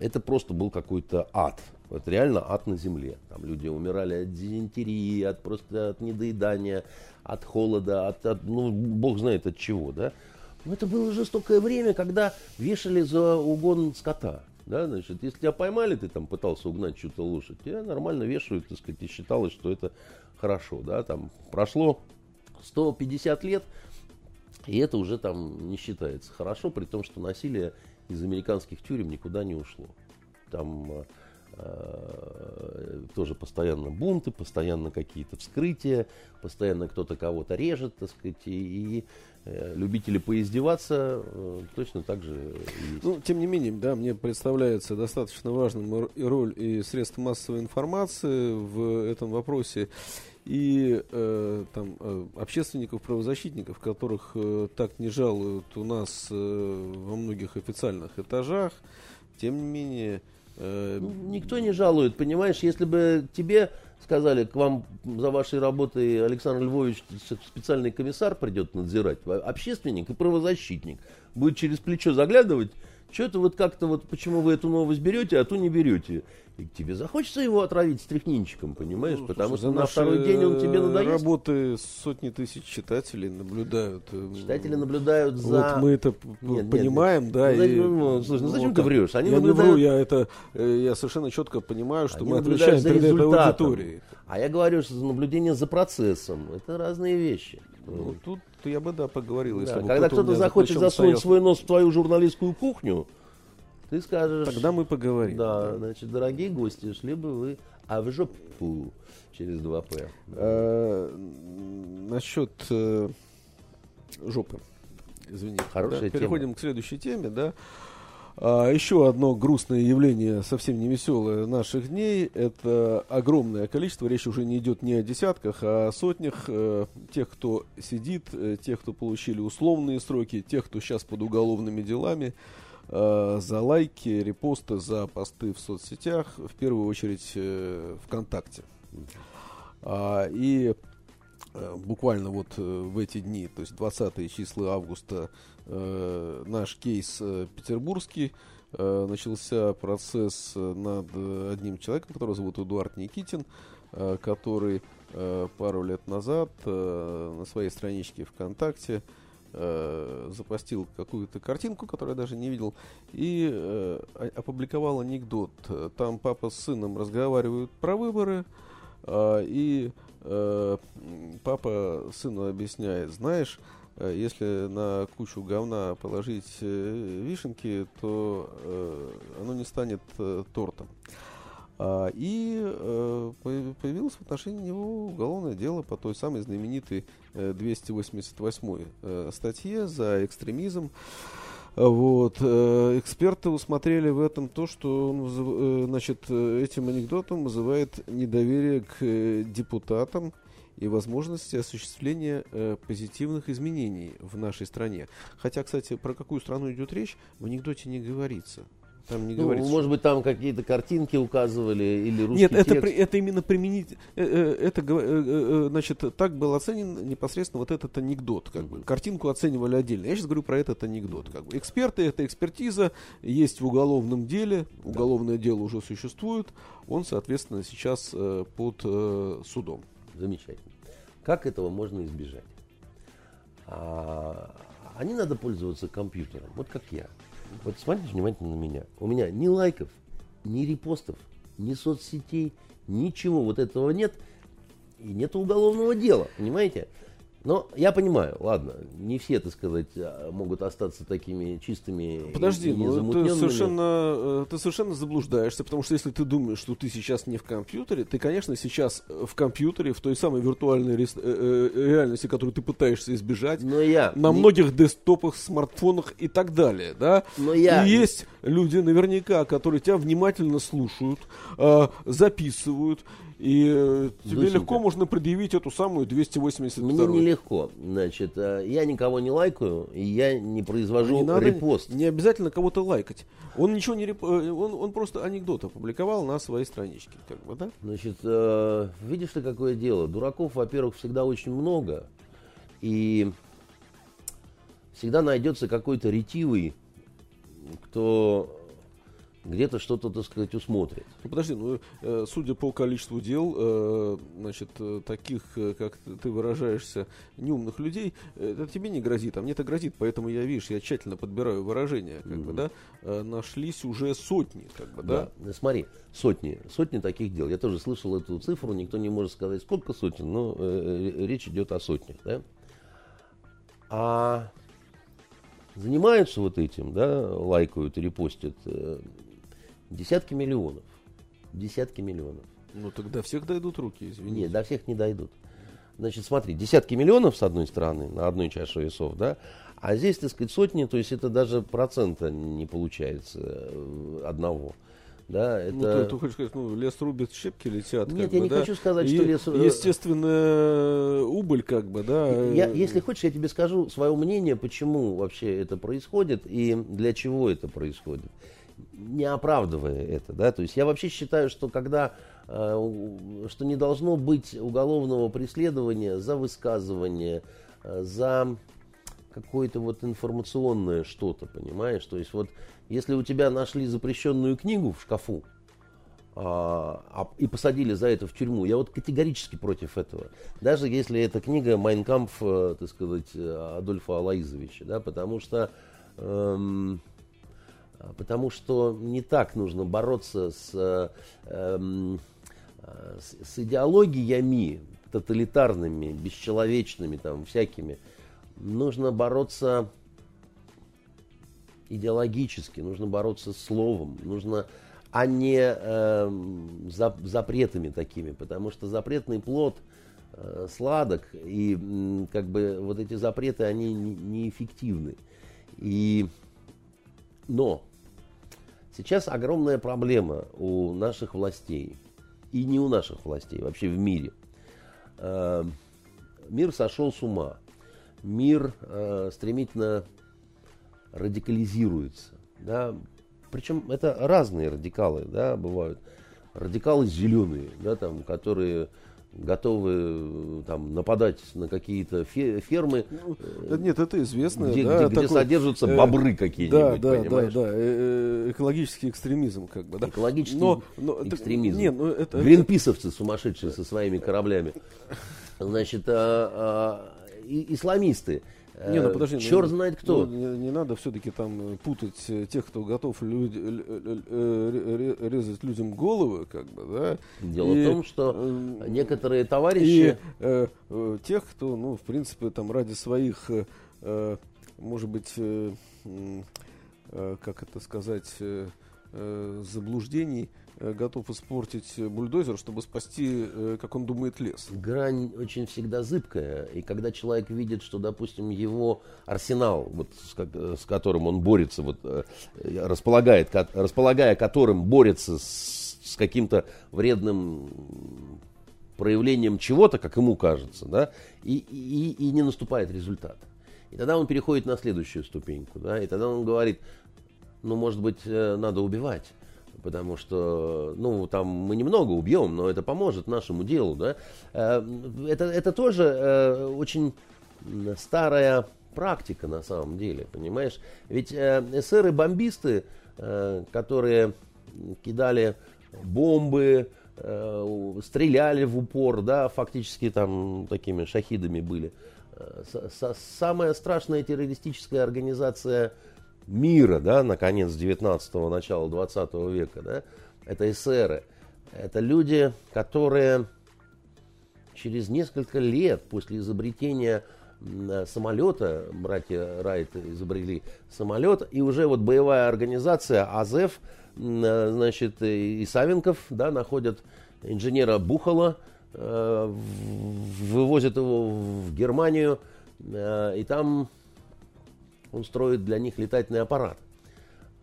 [0.00, 1.60] это просто был какой-то ад.
[1.90, 3.16] Это реально ад на земле.
[3.28, 6.84] Там люди умирали от дизентерии, от просто от недоедания,
[7.22, 10.12] от холода, от, от, ну, бог знает от чего, да.
[10.64, 14.42] Но это было жестокое время, когда вешали за угон скота.
[14.66, 18.76] Да, значит, если тебя поймали, ты там пытался угнать чью-то лошадь, тебя нормально вешают, так
[18.76, 19.92] сказать, и считалось, что это
[20.36, 22.02] хорошо, да, там прошло
[22.62, 23.64] 150 лет,
[24.66, 27.72] И это уже там не считается хорошо, при том, что насилие
[28.08, 29.86] из американских тюрем никуда не ушло.
[30.50, 31.04] Там э,
[33.14, 36.06] тоже постоянно бунты, постоянно какие-то вскрытия,
[36.40, 38.50] постоянно кто-то кого-то режет, так сказать, и,
[38.98, 39.04] и
[39.44, 43.02] э, любители поиздеваться э, точно так же есть.
[43.02, 49.04] Ну, тем не менее, да, мне представляется достаточно важным роль и средств массовой информации в
[49.10, 49.88] этом вопросе
[50.44, 57.16] и э, там э, общественников, правозащитников, которых э, так не жалуют у нас э, во
[57.16, 58.72] многих официальных этажах,
[59.36, 60.22] тем не менее
[60.60, 63.70] Э, ну, никто не жалует, понимаешь, если бы тебе
[64.02, 67.04] сказали, к вам за вашей работой Александр Львович
[67.46, 70.98] специальный комиссар придет надзирать, общественник и правозащитник
[71.36, 72.72] будет через плечо заглядывать,
[73.12, 76.24] что это вот как-то вот, почему вы эту новость берете, а ту не берете?
[76.58, 79.20] И тебе захочется его отравить стряхнинчиком, понимаешь?
[79.20, 81.10] Ну, Потому слушай, что на второй день он тебе надоест.
[81.12, 84.08] работы сотни тысяч читателей наблюдают.
[84.10, 85.74] Э, читатели наблюдают за...
[85.74, 87.52] Вот мы это нет, понимаем, нет, да.
[87.52, 87.76] Ну, и...
[87.76, 89.14] ну, слушай, ну зачем ну, ты врешь?
[89.14, 89.68] Они я наблюдают...
[89.68, 93.24] не вру, я, это, э, я совершенно четко понимаю, что Они мы отвечаем перед этой
[93.24, 94.02] аудиторией.
[94.26, 96.48] А я говорю, что наблюдение за процессом.
[96.56, 97.62] Это разные вещи.
[97.86, 99.60] Ну, тут я бы, да, поговорил.
[99.60, 101.20] Да, если когда кто-то захочет засунуть стоял...
[101.20, 103.06] свой нос в твою журналистскую кухню,
[103.90, 104.46] ты скажешь...
[104.52, 105.36] Тогда мы поговорим.
[105.36, 105.78] Да, да.
[105.78, 108.92] значит, дорогие гости, шли бы вы а в жопу
[109.32, 110.08] через 2П.
[110.36, 111.16] А,
[112.08, 113.08] насчет э,
[114.26, 114.58] жопы.
[115.30, 115.64] Извините.
[115.72, 117.54] Хорошая да, Переходим к следующей теме, да.
[118.36, 124.44] А, еще одно грустное явление, совсем не веселое наших дней, это огромное количество, речь уже
[124.44, 128.92] не идет не о десятках, а о сотнях э, тех, кто сидит, э, тех, кто
[128.92, 135.52] получили условные сроки, тех, кто сейчас под уголовными делами, э, за лайки, репосты, за посты
[135.52, 138.62] в соцсетях, в первую очередь э, ВКонтакте.
[139.82, 140.74] А, и
[141.54, 145.30] э, буквально вот э, в эти дни, то есть 20 числа августа,
[145.66, 148.32] э, наш кейс э, петербургский,
[148.72, 153.44] э, начался процесс над одним человеком, которого зовут Эдуард Никитин,
[153.92, 159.02] э, который э, пару лет назад э, на своей страничке ВКонтакте э,
[159.52, 162.74] запостил какую-то картинку, которую я даже не видел,
[163.12, 164.00] и э,
[164.34, 165.50] опубликовал анекдот.
[165.96, 168.44] Там папа с сыном разговаривают про выборы,
[169.04, 169.90] э, и
[170.22, 170.76] э,
[171.44, 173.58] папа сыну объясняет, знаешь,
[173.96, 180.88] э, если на кучу говна положить э, вишенки, то э, оно не станет э, тортом.
[181.78, 183.32] А, и э,
[183.80, 190.90] появилось в отношении него уголовное дело по той самой знаменитой 288 э, статье за экстремизм.
[191.76, 192.38] Вот.
[192.40, 200.32] Э, эксперты усмотрели в этом то, что он, значит, этим анекдотом вызывает недоверие к депутатам
[200.78, 205.08] и возможности осуществления э, позитивных изменений в нашей стране.
[205.36, 208.64] Хотя, кстати, про какую страну идет речь, в анекдоте не говорится.
[209.08, 212.70] Там не ну, говорится, может быть, там какие-то картинки указывали или русский Нет, текст.
[212.70, 217.96] это, это именно применить, э, э, это, э, значит, так был оценен непосредственно вот этот
[217.96, 218.50] анекдот.
[218.50, 218.82] Как бы.
[218.82, 220.06] Картинку оценивали отдельно.
[220.06, 221.30] Я сейчас говорю про этот анекдот.
[221.30, 221.56] Как бы.
[221.56, 222.92] Эксперты, это экспертиза,
[223.22, 226.48] есть в уголовном деле, уголовное дело уже существует,
[226.86, 228.14] он, соответственно, сейчас
[228.56, 228.80] под
[229.46, 229.82] судом.
[230.14, 230.72] Замечательно.
[231.24, 232.44] Как этого можно избежать?
[233.66, 234.50] А,
[234.96, 237.06] а не надо пользоваться компьютером, вот как я.
[237.64, 238.84] Вот смотрите внимательно на меня.
[238.98, 239.88] У меня ни лайков,
[240.44, 241.16] ни репостов,
[241.58, 242.52] ни соцсетей,
[242.86, 244.14] ничего вот этого нет.
[244.98, 246.88] И нет уголовного дела, понимаете?
[247.44, 253.12] Но я понимаю, ладно, не все, так сказать, а, могут остаться такими чистыми Подожди, ну
[253.12, 257.36] ты совершенно, э, ты совершенно заблуждаешься, потому что если ты думаешь, что ты сейчас не
[257.36, 262.52] в компьютере, ты, конечно, сейчас в компьютере, в той самой виртуальной э, э, реальности, которую
[262.52, 264.38] ты пытаешься избежать, Но я на не...
[264.40, 267.22] многих десктопах, смартфонах и так далее, да?
[267.36, 267.86] Но я...
[267.86, 271.20] И есть люди наверняка, которые тебя внимательно слушают,
[272.04, 273.00] записывают,
[273.38, 274.58] и э, тебе Доченька.
[274.58, 277.06] легко можно предъявить эту самую 282.
[277.06, 277.70] Мне нелегко.
[277.80, 281.88] Значит, э, я никого не лайкаю, и я не произвожу не надо, репост.
[281.88, 283.26] Не обязательно кого-то лайкать.
[283.56, 284.24] Он ничего не реп...
[284.24, 287.12] Э, он, он просто анекдот опубликовал на своей страничке.
[287.28, 287.70] Как бы, да?
[287.80, 288.16] Значит,
[289.02, 290.08] видишь ты, какое дело?
[290.08, 292.06] Дураков, во-первых, всегда очень много.
[292.80, 293.30] И
[294.94, 296.74] всегда найдется какой-то ретивый,
[297.84, 298.57] кто
[299.48, 301.06] где-то что-то, так сказать, усмотрит.
[301.24, 307.06] Ну, подожди, ну, э, судя по количеству дел, э, значит, э, таких, как ты выражаешься,
[307.36, 311.16] неумных людей, это тебе не грозит, а мне это грозит, поэтому я, видишь, я тщательно
[311.16, 312.44] подбираю выражения, как mm-hmm.
[312.44, 312.70] бы, да,
[313.02, 315.30] э, нашлись уже сотни, как бы, да.
[315.38, 315.52] да.
[315.52, 317.48] Смотри, сотни, сотни таких дел.
[317.48, 321.72] Я тоже слышал эту цифру, никто не может сказать, сколько сотен, но э, речь идет
[321.72, 322.42] о сотнях, да.
[323.90, 324.52] А
[325.74, 329.00] занимаются вот этим, да, лайкают репостят э,
[329.90, 330.84] десятки миллионов.
[331.52, 332.44] Десятки миллионов.
[332.74, 334.42] Ну тогда всех дойдут руки, извините.
[334.42, 335.30] Нет, до всех не дойдут.
[335.98, 339.36] Значит, смотри, десятки миллионов с одной стороны, на одной чаше весов, да,
[339.80, 344.74] а здесь, так сказать, сотни, то есть это даже процента не получается э, одного.
[345.28, 345.74] Да, это...
[345.74, 348.10] Ну, ты, ты хочешь сказать, ну, лес рубит, щепки летят.
[348.10, 348.60] Нет, я бы, не да?
[348.60, 349.46] хочу сказать, И- что лес...
[349.46, 352.28] Естественная убыль, как бы, да.
[352.52, 357.12] Я, э, если хочешь, я тебе скажу свое мнение, почему вообще это происходит и для
[357.12, 358.30] чего это происходит,
[358.92, 362.14] не оправдывая это, да, то есть я вообще считаю, что когда,
[362.46, 367.42] э, что не должно быть уголовного преследования за высказывание,
[367.84, 368.56] э, за
[369.32, 372.48] какое-то вот информационное что-то, понимаешь, то есть вот
[372.88, 375.44] если у тебя нашли запрещенную книгу в шкафу,
[376.40, 378.64] а, а- и посадили за это в тюрьму.
[378.64, 380.28] Я вот категорически против этого.
[380.60, 385.72] Даже если эта книга Майнкамп, так сказать, э, Адольфа Алаизовича, да, потому что
[386.16, 387.00] эм,
[388.16, 391.08] потому что не так нужно бороться с, э,
[391.46, 392.20] эм,
[392.82, 394.80] э, с, с идеологиями
[395.10, 397.98] тоталитарными, бесчеловечными, там, всякими.
[398.56, 399.88] Нужно бороться
[401.88, 404.66] идеологически, нужно бороться словом, нужно,
[405.10, 409.76] а не эм, за- запретами такими, потому что запретный плод
[410.34, 415.14] э, сладок, и м, как бы вот эти запреты, они не- неэффективны.
[415.78, 416.28] И,
[417.48, 417.82] но
[418.98, 421.96] сейчас огромная проблема у наших властей,
[422.50, 424.32] и не у наших властей, вообще в мире.
[425.18, 425.64] Э,
[426.48, 427.58] мир сошел с ума,
[428.24, 430.04] мир э, стремительно
[431.12, 432.34] радикализируется.
[432.58, 432.94] Да?
[433.52, 436.00] Причем это разные радикалы, да, бывают.
[436.54, 438.88] Радикалы зеленые, да, там, которые
[439.32, 444.66] готовы э, там, нападать на какие-то фе- фермы, э, Нет, это известно.
[444.66, 447.52] где, да, где- где такой, содержатся э, бобры Да, какие-нибудь, да, да, понимаешь?
[447.52, 447.60] да.
[447.66, 450.08] э, э, Экологический экстремизм, как бы, да.
[450.08, 451.78] Экологический Но- но это- экстремизм.
[451.78, 454.72] Не, ну это, Гринписовцы сумасшедшие со своими кораблями.
[455.60, 458.42] Значит, а, а, и- исламисты.
[458.86, 459.36] Не, ну подожди.
[459.36, 460.24] ну, Черт знает кто.
[460.26, 465.62] ну, не, не надо все-таки там э, путать э, тех, кто готов люд- э, резать
[465.64, 467.18] людям головы, как бы, да.
[467.40, 470.18] Дело и, в том, что э, некоторые И товарищи...
[470.38, 473.64] э, э, тех, кто, ну, в принципе, там ради своих, э,
[474.02, 474.36] э,
[474.78, 475.72] может быть, э,
[476.04, 478.68] э, как это сказать, э,
[479.12, 484.68] э, заблуждений, э, готов испортить э, бульдозер, чтобы спасти, э, как он думает, лес.
[484.70, 490.84] Грань очень всегда зыбкая, и когда человек видит, что, допустим, его арсенал, вот с, с
[490.84, 492.22] которым он борется, вот, э,
[492.64, 497.70] располагает, располагая которым борется с, с каким-то вредным
[498.96, 501.10] проявлением чего-то, как ему кажется, да,
[501.42, 503.38] и, и, и не наступает результат.
[503.90, 506.80] И тогда он переходит на следующую ступеньку, да, и тогда он говорит,
[507.62, 509.32] ну, может быть, э, надо убивать,
[509.82, 514.16] потому что, ну, там мы немного убьем, но это поможет нашему делу, да.
[514.52, 514.82] Э,
[515.28, 517.12] Это, это тоже э, очень
[517.96, 520.80] старая практика на самом деле, понимаешь?
[521.08, 522.84] Ведь э, эсеры-бомбисты,
[523.72, 524.32] которые
[525.02, 525.56] кидали
[526.04, 531.90] бомбы, стреляли в упор, да, фактически там такими шахидами были.
[533.38, 535.92] Самая страшная террористическая организация
[536.48, 540.02] мира, да, на конец 19-го, начала 20 века, да,
[540.46, 541.22] это эсеры.
[541.72, 543.46] Это люди, которые
[544.74, 547.22] через несколько лет после изобретения
[547.60, 553.78] э, самолета, братья Райт изобрели самолет, и уже вот боевая организация АЗЭФ,
[554.16, 557.02] м, э, значит, и Савенков, да, находят
[557.42, 558.56] инженера Бухала,
[558.94, 559.54] э,
[560.40, 562.38] вывозят его в Германию,
[562.80, 563.88] и там
[565.12, 566.78] он строит для них летательный аппарат.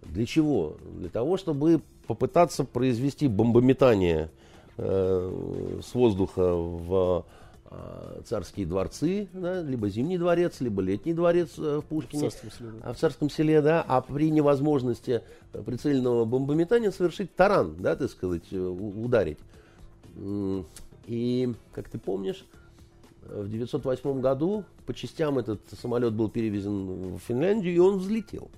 [0.03, 0.77] Для чего?
[0.97, 4.29] Для того, чтобы попытаться произвести бомбометание
[4.77, 7.25] э, с воздуха в
[7.71, 12.29] э, царские дворцы, да, либо Зимний дворец, либо Летний дворец э, в Пушкине.
[12.29, 12.89] Царском селе, да.
[12.89, 15.21] А в царском селе, да, а при невозможности
[15.53, 19.39] э, прицельного бомбометания совершить таран, да, так сказать, э, ударить.
[21.07, 22.45] И, как ты помнишь,
[23.27, 28.49] в 908 году по частям этот самолет был перевезен в Финляндию, и он взлетел.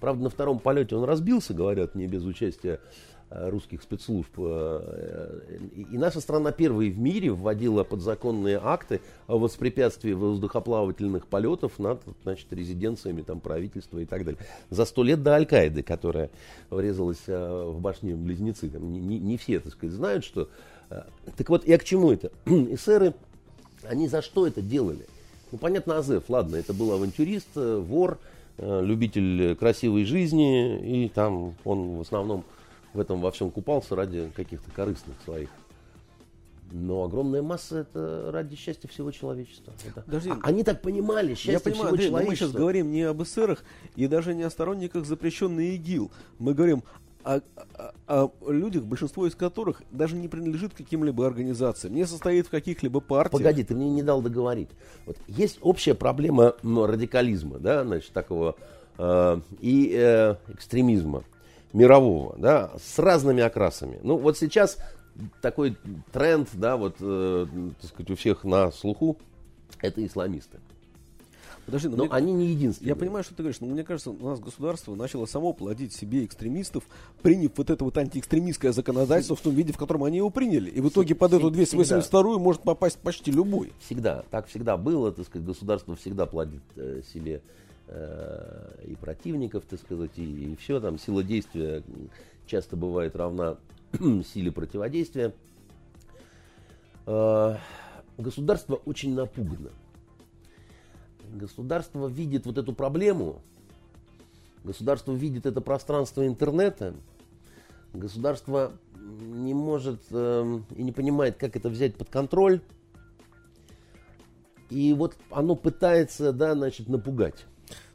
[0.00, 2.80] Правда, на втором полете он разбился, говорят мне, без участия
[3.28, 4.30] э, русских спецслужб.
[4.38, 5.58] Э, э,
[5.92, 12.50] И наша страна первой в мире вводила подзаконные акты о воспрепятствии воздухоплавательных полетов над значит,
[12.50, 14.40] резиденциями там, правительства и так далее.
[14.70, 16.30] За сто лет до Аль-Каиды, которая
[16.70, 18.70] врезалась в башни Близнецы.
[18.70, 20.48] Там не, не- не все, так сказать, знают, что...
[21.36, 22.32] Так вот, я к чему это?
[22.46, 23.14] Эсеры,
[23.84, 25.06] они за что это делали?
[25.52, 28.18] Ну, понятно, Азеф, ладно, это был авантюрист, э, вор,
[28.58, 32.44] э, любитель красивой жизни, и там он в основном
[32.94, 35.48] в этом во всем купался ради каких-то корыстных своих.
[36.72, 39.72] Но огромная масса это ради счастья всего человечества.
[39.84, 40.30] Это- Подожди.
[40.30, 42.46] А- Они так понимали счастье Я понимаю, всего Андрей, но мы человечества.
[42.46, 43.64] сейчас говорим не об эсерах
[43.96, 46.12] и даже не о сторонниках запрещенной ИГИЛ.
[46.38, 46.84] Мы говорим
[47.24, 47.40] о,
[48.06, 52.50] о- о людях, большинство из которых даже не принадлежит к каким-либо организациям, не состоит в
[52.50, 53.42] каких-либо партиях.
[53.42, 54.70] Погоди, ты мне не дал договорить.
[55.06, 58.56] Вот есть общая проблема радикализма, да, значит, такого
[58.98, 61.24] э, и э, экстремизма
[61.72, 64.00] мирового, да, с разными окрасами.
[64.02, 64.78] Ну, вот сейчас
[65.40, 65.76] такой
[66.12, 67.46] тренд, да, вот, э,
[67.80, 69.18] так сказать, у всех на слуху,
[69.80, 70.58] это исламисты.
[71.66, 72.88] Подожди, но Но мне- они не единственные.
[72.88, 76.24] Я понимаю, что ты говоришь, но мне кажется, у нас государство начало само плодить себе
[76.24, 76.84] экстремистов,
[77.22, 80.70] приняв вот это вот антиэкстремистское законодательство в том виде, в котором они его приняли.
[80.70, 83.72] И в итоге под эту 282 может попасть почти любой.
[83.80, 87.40] Всегда, так всегда было, так сказать, государство всегда плодит э, себе
[87.86, 91.82] э, и противников, так сказать, и, все там, сила действия
[92.46, 93.58] часто бывает равна
[94.32, 95.34] силе противодействия.
[97.06, 97.56] Э,
[98.18, 99.70] государство очень напугано.
[101.32, 103.40] Государство видит вот эту проблему,
[104.64, 106.94] государство видит это пространство интернета,
[107.92, 112.60] государство не может эм, и не понимает, как это взять под контроль.
[114.68, 117.46] И вот оно пытается, да, значит, напугать.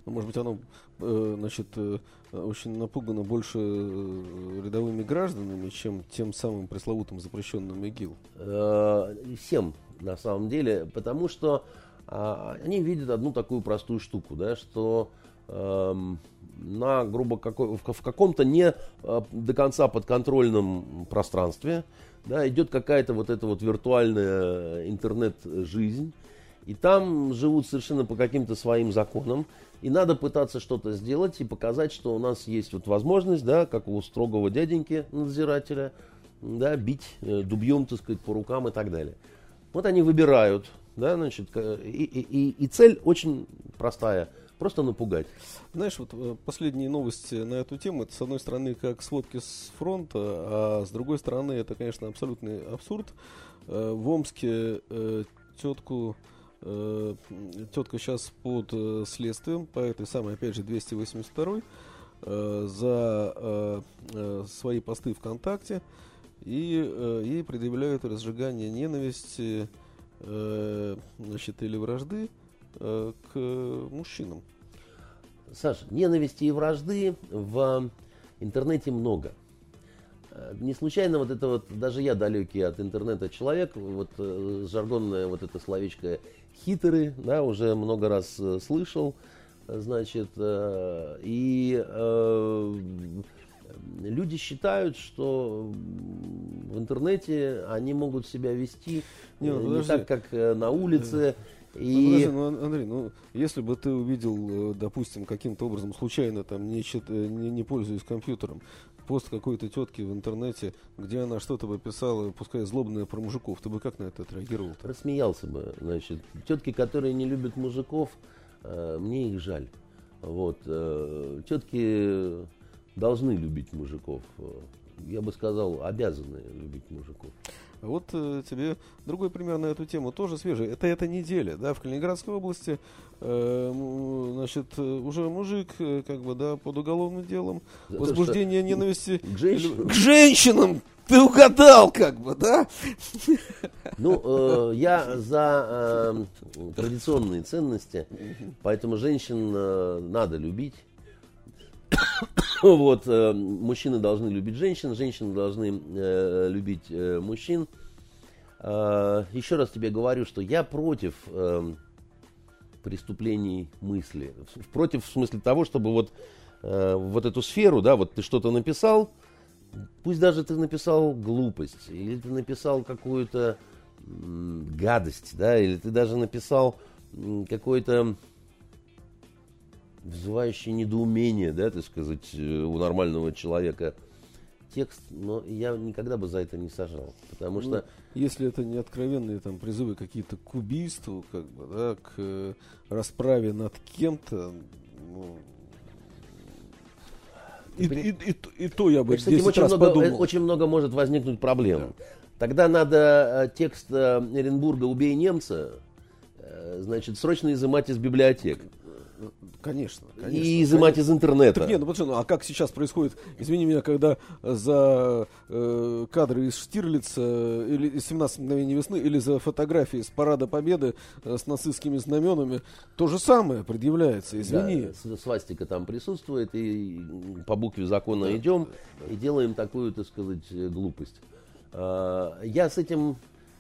[0.06, 0.58] Ну, может быть, оно
[1.00, 2.00] э, значит, э,
[2.32, 8.16] очень напугано больше э, рядовыми гражданами, чем тем самым пресловутым запрещенным ИГИЛ.
[8.36, 11.64] Э, всем, на самом деле, потому что
[12.08, 15.10] они видят одну такую простую штуку, да, что
[15.48, 16.20] эм,
[16.58, 21.84] на, грубо, какой, в, в каком-то не э, до конца подконтрольном пространстве
[22.26, 26.14] да, идет какая-то вот эта вот виртуальная интернет-жизнь,
[26.66, 29.46] и там живут совершенно по каким-то своим законам,
[29.82, 33.88] и надо пытаться что-то сделать и показать, что у нас есть вот возможность, да, как
[33.88, 35.92] у строгого дяденьки надзирателя,
[36.42, 39.16] да, бить э, дубьем, так сказать, по рукам и так далее.
[39.74, 40.66] Вот они выбирают,
[40.96, 44.30] да, значит, и, и- и- цель очень простая,
[44.60, 45.28] просто напугать.
[45.74, 49.72] Знаешь, вот э, последние новости на эту тему, это с одной стороны как сводки с
[49.78, 53.08] фронта, а с другой стороны это, конечно, абсолютный абсурд.
[53.68, 55.24] Э, В Омске э,
[55.62, 56.16] тетку,
[56.62, 58.74] тетка сейчас под
[59.08, 61.62] следствием по этой самой, опять же, 282
[62.24, 63.84] э, за
[64.48, 65.82] свои посты ВКонтакте.
[66.44, 69.68] И ей предъявляют разжигание ненависти
[70.20, 72.30] э, значит, или вражды
[72.80, 74.42] э, к мужчинам.
[75.54, 77.90] Саша, ненависти и вражды в
[78.40, 79.34] интернете много.
[80.32, 85.44] Э, Не случайно вот это вот, даже я далекий от интернета человек, вот жаргонное вот
[85.44, 86.20] это словечко
[86.66, 89.14] хитеры, да, уже много раз слышал,
[89.68, 91.84] значит, и
[94.02, 99.04] люди считают, что в интернете они могут себя вести
[99.40, 99.88] Не, ну, э, не подожди.
[99.90, 101.36] так, как э, на улице.
[101.74, 105.94] Ну, И подожди, ну, Ан- Андрей, ну, если бы ты увидел, э, допустим, каким-то образом
[105.94, 108.62] случайно, там, не, чит- не, не пользуясь компьютером,
[109.08, 113.70] пост какой-то тетки в интернете, где она что-то бы писала, пускай злобное про мужиков, ты
[113.70, 114.72] бы как на это отреагировал?
[114.82, 115.74] Рассмеялся бы.
[115.80, 118.10] Значит, тетки, которые не любят мужиков,
[118.64, 119.68] мне их жаль.
[120.22, 120.58] Вот,
[121.48, 122.48] тетки
[122.96, 124.22] должны любить мужиков.
[124.40, 124.44] Э,
[125.08, 127.30] Я бы сказал, обязаны любить мужиков.
[127.82, 130.68] А вот э, тебе другой пример на эту тему, тоже свежий.
[130.68, 132.80] Это эта неделя, да, в Калининградской области,
[133.20, 133.72] э,
[134.36, 138.70] значит, э, уже мужик, э, как бы, да, под уголовным делом, За то, возбуждение что-
[138.70, 139.88] ненависти К женщинам?
[139.90, 140.82] к женщинам.
[141.08, 142.66] Ты угадал, как бы, да?
[144.00, 146.26] Ну, э, я за
[146.56, 148.08] э, традиционные ценности,
[148.64, 150.74] поэтому женщин э, надо любить.
[152.74, 157.68] Вот, э, мужчины должны любить женщин, женщины должны э, любить э, мужчин.
[158.60, 161.14] Еще раз тебе говорю, что я против
[162.82, 164.34] преступлений мысли.
[164.74, 166.12] Против в смысле того, чтобы вот,
[166.64, 169.12] вот эту сферу, да, вот ты что-то написал,
[170.02, 173.60] пусть даже ты написал глупость, или ты написал какую-то
[174.00, 176.76] гадость, да, или ты даже написал
[177.48, 178.16] какой-то
[180.06, 183.94] вызывающий недоумение, да, так сказать, э, у нормального человека
[184.74, 187.84] текст, но я никогда бы за это не сажал, потому что Ну,
[188.22, 192.54] если это не откровенные там призывы какие-то к убийству, как бы, да, к э,
[192.90, 194.54] расправе над кем-то,
[195.14, 195.36] ну,
[197.78, 200.22] и, При- и- и и то я бы кстати, 10 очень раз много, подумал.
[200.22, 201.94] очень много может возникнуть проблем.
[202.40, 205.80] Тогда надо э, текст Эренбурга «Убей немца»
[206.80, 208.62] значит, срочно изымать из библиотек.
[209.62, 210.46] Конечно, конечно.
[210.46, 211.62] И изымать из интернета.
[211.62, 216.48] Так нет, ну подожди, ну, а как сейчас происходит, извини меня, когда за э, кадры
[216.48, 220.94] из Штирлица э, или из 17 мгновений весны, или за фотографии с парада победы
[221.24, 222.62] э, с нацистскими знаменами,
[222.96, 224.90] то же самое предъявляется, извини.
[225.04, 227.02] Да, свастика там присутствует, и
[227.48, 228.36] по букве закона да.
[228.36, 228.68] идем,
[229.10, 231.16] и делаем такую, так сказать, глупость.
[231.72, 233.18] А, я с этим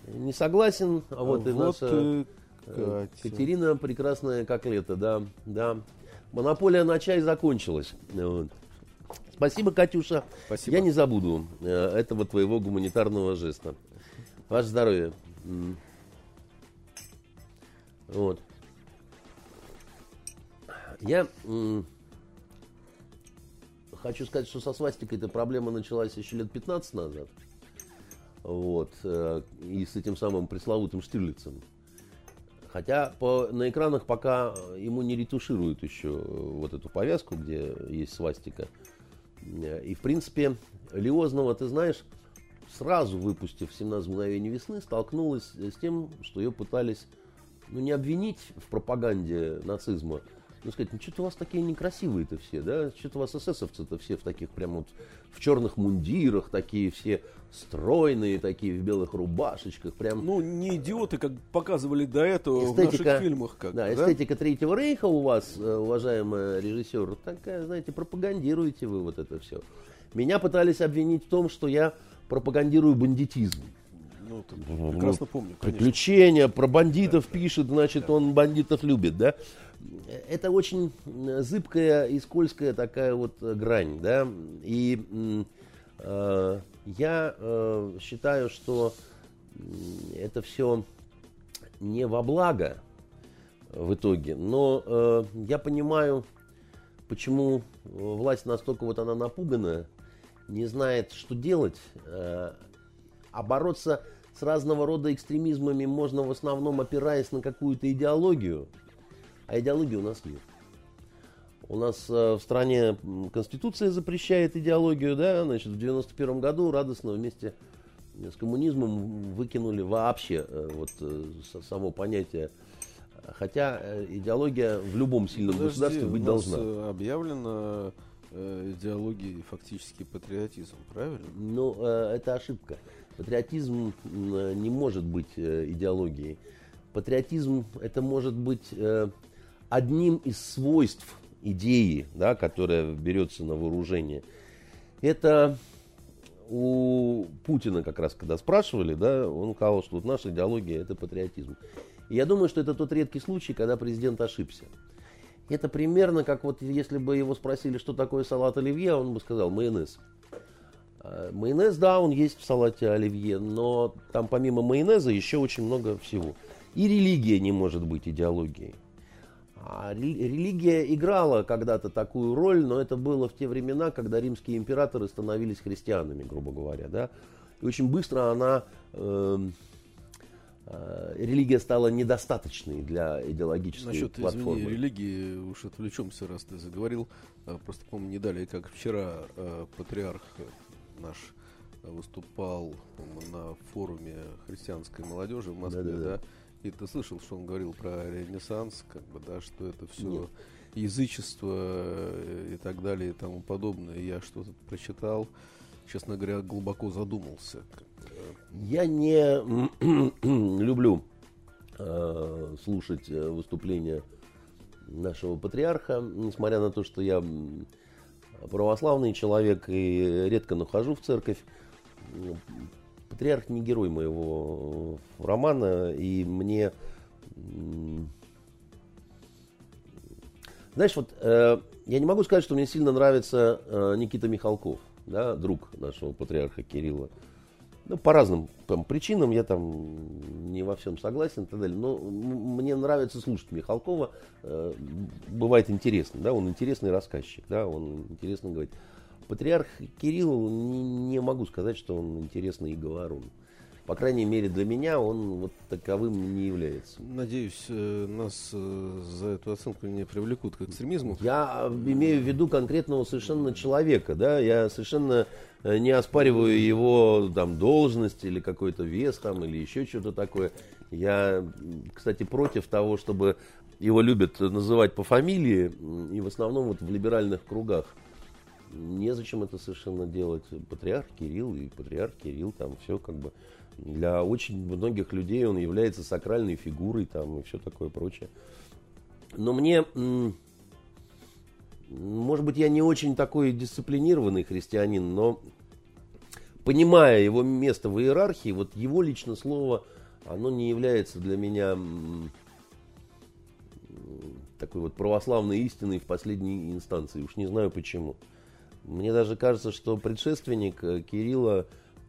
[0.08, 2.26] не согласен, а вот, вот и наша...
[2.68, 3.30] Э, Катя.
[3.30, 5.78] Катерина прекрасная как лето, да, да.
[6.32, 7.93] Монополия на чай закончилась.
[9.34, 10.24] Спасибо, Катюша.
[10.45, 10.78] Спасибо.
[10.78, 13.76] Я не забуду э, этого твоего гуманитарного жеста.
[14.49, 15.11] Ваше здоровье.
[18.07, 18.39] Вот.
[21.01, 21.28] Я
[24.01, 27.28] хочу сказать, что со свастикой эта проблема началась еще лет 15 назад.
[28.43, 28.91] Вот.
[29.03, 31.61] Э, и с этим самым пресловутым Штирлицем.
[32.76, 38.67] Хотя по, на экранах пока ему не ретушируют еще вот эту повязку, где есть свастика.
[39.41, 40.57] И, в принципе,
[40.91, 42.03] Лиознова, ты знаешь,
[42.78, 47.07] сразу выпустив «17 мгновений весны», столкнулась с тем, что ее пытались
[47.69, 50.19] ну, не обвинить в пропаганде нацизма,
[50.66, 52.89] ну, сказать, ну, что-то у вас такие некрасивые-то все, да?
[52.97, 54.88] Что-то у вас эсэсовцы-то все в таких прям вот
[55.32, 60.26] в черных мундирах, такие все стройные, такие в белых рубашечках, прям.
[60.26, 63.55] Ну, не идиоты, как показывали до этого эстетика, в наших фильмах.
[63.59, 69.01] Как да, да, эстетика Третьего Рейха у вас, э, уважаемый режиссер, такая, знаете, пропагандируете вы
[69.03, 69.61] вот это все.
[70.16, 71.93] Меня пытались обвинить в том, что я
[72.28, 73.61] пропагандирую бандитизм.
[74.30, 75.55] Ну, прекрасно помню.
[75.59, 75.80] Конечно.
[75.80, 78.13] Приключения про бандитов да, пишет, значит, да.
[78.13, 79.36] он бандитов любит, да?
[80.28, 84.28] это очень зыбкая и скользкая такая вот грань, да,
[84.63, 85.45] и
[85.99, 88.93] э, я э, считаю, что
[90.15, 90.84] это все
[91.80, 92.78] не во благо
[93.71, 96.23] в итоге, но э, я понимаю,
[97.07, 99.86] почему власть настолько вот она напугана,
[100.47, 102.51] не знает, что делать, э,
[103.32, 104.03] а бороться
[104.38, 108.67] с разного рода экстремизмами можно в основном опираясь на какую-то идеологию,
[109.47, 110.41] а идеологии у нас нет.
[111.67, 112.95] У нас э, в стране
[113.33, 117.53] Конституция запрещает идеологию, да, значит, в 91 году радостно вместе
[118.15, 121.23] с коммунизмом выкинули вообще э, вот э,
[121.67, 122.51] само понятие
[123.39, 126.89] Хотя идеология в любом сильном Подожди, государстве быть у нас должна.
[126.89, 127.91] объявлена
[128.31, 131.19] идеологией фактически патриотизм, правильно?
[131.36, 132.77] Ну, это ошибка.
[133.18, 136.38] Патриотизм не может быть идеологией.
[136.93, 138.74] Патриотизм это может быть
[139.70, 144.24] одним из свойств идеи, да, которая берется на вооружение,
[145.01, 145.57] это
[146.49, 151.57] у Путина как раз, когда спрашивали, да, он сказал, что вот наша идеология это патриотизм.
[152.09, 154.66] И я думаю, что это тот редкий случай, когда президент ошибся.
[155.49, 159.49] Это примерно как вот если бы его спросили, что такое салат оливье, он бы сказал
[159.49, 159.99] майонез.
[161.06, 165.97] А, майонез, да, он есть в салате оливье, но там помимо майонеза еще очень много
[165.99, 166.36] всего.
[166.74, 168.76] И религия не может быть идеологией.
[169.68, 175.08] А религия играла когда-то такую роль, но это было в те времена, когда римские императоры
[175.08, 176.88] становились христианами, грубо говоря.
[176.88, 177.10] Да?
[177.62, 179.39] И очень быстро она, э,
[180.68, 184.60] э, религия стала недостаточной для идеологической Насчет, платформы.
[184.60, 187.08] Извини, религии, уж отвлечемся, раз ты заговорил.
[187.47, 190.22] А, просто, помню, не далее, как вчера э, патриарх
[190.99, 191.33] наш
[191.83, 192.73] выступал
[193.31, 194.17] на форуме
[194.47, 196.17] христианской молодежи в Москве, да, да, да.
[196.17, 196.21] да
[196.65, 200.29] и ты слышал, что он говорил про Ренессанс, как бы, да, что это все Нет.
[200.73, 203.99] язычество э, и так далее и тому подобное.
[203.99, 205.27] Я что-то прочитал,
[205.91, 207.61] честно говоря, глубоко задумался.
[208.51, 209.43] Я не
[210.63, 211.03] люблю
[211.77, 214.01] э, слушать э, выступления
[214.87, 217.23] нашего патриарха, несмотря на то, что я
[218.47, 221.37] православный человек и редко нахожу в церковь.
[223.09, 226.71] Патриарх не герой моего романа, и мне...
[230.75, 235.35] Знаешь, вот э, я не могу сказать, что мне сильно нравится э, Никита Михалков, да,
[235.35, 237.09] друг нашего патриарха Кирилла.
[237.88, 241.77] Ну, по разным там, причинам я там не во всем согласен и так далее.
[241.77, 244.11] Но мне нравится слушать Михалкова.
[244.43, 244.73] Э,
[245.27, 248.71] бывает интересно, да, он интересный рассказчик, да, он интересно говорит.
[249.27, 249.67] Патриарх
[249.99, 253.25] Кирилл, не, не могу сказать, что он интересный и говорун.
[253.86, 257.01] По крайней мере для меня он вот таковым не является.
[257.01, 261.17] Надеюсь, э, нас э, за эту оценку не привлекут к экстремизму.
[261.21, 265.27] Я имею в виду конкретного совершенно человека, да, я совершенно
[265.63, 270.51] э, не оспариваю его там должность или какой-то вес там или еще что-то такое.
[270.89, 271.43] Я,
[271.93, 273.38] кстати, против того, чтобы
[273.79, 275.71] его любят называть по фамилии
[276.11, 277.86] и в основном вот в либеральных кругах.
[278.72, 280.43] Незачем это совершенно делать.
[280.70, 283.32] Патриарх Кирилл и патриарх Кирилл там все как бы
[283.78, 288.30] для очень многих людей он является сакральной фигурой там и все такое прочее.
[289.36, 289.84] Но мне,
[291.89, 295.39] может быть, я не очень такой дисциплинированный христианин, но
[296.63, 299.84] понимая его место в иерархии, вот его лично слово,
[300.26, 301.78] оно не является для меня
[304.57, 307.22] такой вот православной истиной в последней инстанции.
[307.22, 308.16] Уж не знаю почему.
[308.88, 311.65] Мне даже кажется, что предшественник э, Кирилла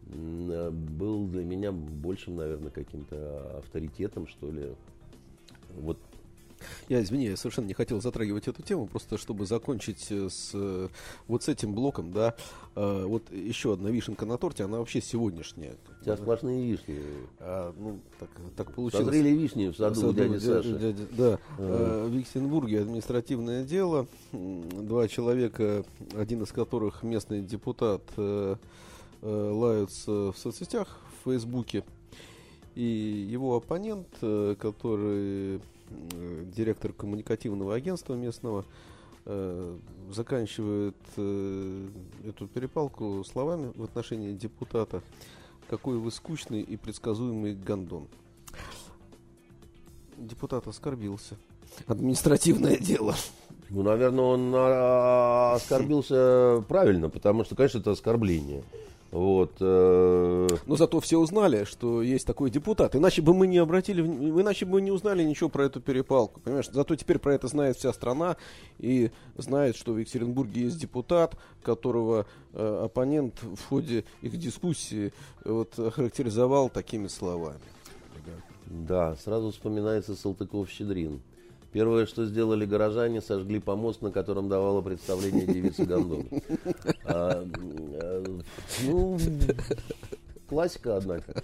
[0.09, 4.72] Э, был для меня большим, наверное, каким-то авторитетом, что ли.
[5.77, 5.99] Вот
[6.89, 10.89] я, извини, я совершенно не хотел затрагивать эту тему, просто чтобы закончить э, с э,
[11.29, 12.35] вот с этим блоком, да.
[12.75, 15.77] Вот еще одна вишенка на торте, она вообще сегодняшняя.
[16.03, 17.01] Сейчас сплошные вишни.
[17.41, 19.07] А, ну, так, так получилось.
[19.07, 20.73] Созрели вишни в саду, в саду дяди Саши.
[20.75, 21.39] Дядя, да.
[21.59, 22.07] А.
[22.07, 24.07] В Виксенбурге административное дело.
[24.33, 28.03] Два человека, один из которых местный депутат
[29.23, 31.85] Э, лаются в соцсетях, в Фейсбуке.
[32.75, 32.83] И
[33.29, 35.59] его оппонент, э, который э,
[36.55, 38.64] директор коммуникативного агентства местного,
[40.11, 45.03] заканчивает эту перепалку словами в отношении депутата
[45.68, 48.07] «Какой вы скучный и предсказуемый гондон».
[50.16, 51.37] Депутат оскорбился.
[51.87, 53.14] Административное дело.
[53.68, 58.62] Ну, наверное, он а, оскорбился правильно, потому что, конечно, это оскорбление.
[59.17, 60.47] Вот, э...
[60.67, 62.95] Но зато все узнали, что есть такой депутат.
[62.95, 66.39] Иначе бы мы не обратили, иначе бы мы не узнали ничего про эту перепалку.
[66.41, 66.69] Понимаешь?
[66.71, 68.37] Зато теперь про это знает вся страна
[68.79, 75.14] и знает, что в Екатеринбурге есть депутат, которого э, оппонент в ходе их дискуссии
[75.45, 77.61] э, вот, охарактеризовал такими словами.
[78.67, 81.21] Да, сразу вспоминается Салтыков-Щедрин.
[81.73, 86.27] Первое, что сделали горожане, сожгли помост, на котором давало представление девицы Гондон.
[87.05, 87.47] А,
[87.95, 88.41] а,
[88.85, 89.19] ну,
[90.49, 91.43] классика, однако.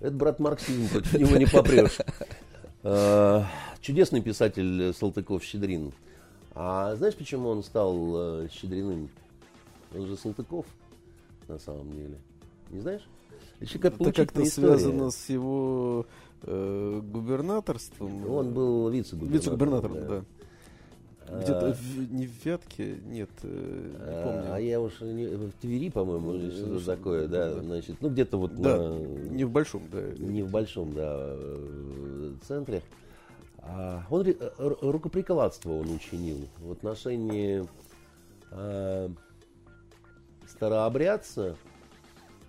[0.00, 1.98] Это брат марксизм, против него не попрешь.
[2.82, 3.46] А,
[3.80, 5.92] чудесный писатель Салтыков-Щедрин.
[6.54, 9.10] А знаешь, почему он стал э, Щедриным?
[9.94, 10.64] Он же Салтыков,
[11.48, 12.16] на самом деле.
[12.70, 13.06] Не знаешь?
[13.60, 16.06] Это как-то связано с его
[16.46, 18.30] э, губернаторством.
[18.30, 19.38] Он был вице-губернатором.
[19.38, 20.08] Вице-губернатором, да.
[20.08, 20.24] да.
[21.28, 24.54] Где-то в, не в Вятке, нет, э, не а, помню.
[24.54, 28.38] А я уж не, в Твери, по-моему, или что-то такое, да, да, значит, ну где-то
[28.38, 28.98] вот да, на,
[29.30, 30.02] не в большом, да.
[30.18, 31.36] Не в большом, да,
[32.46, 32.82] центре.
[33.58, 34.24] А он
[34.58, 37.66] рукоприкладство он учинил в отношении
[38.52, 39.10] а,
[40.46, 41.56] старообрядца,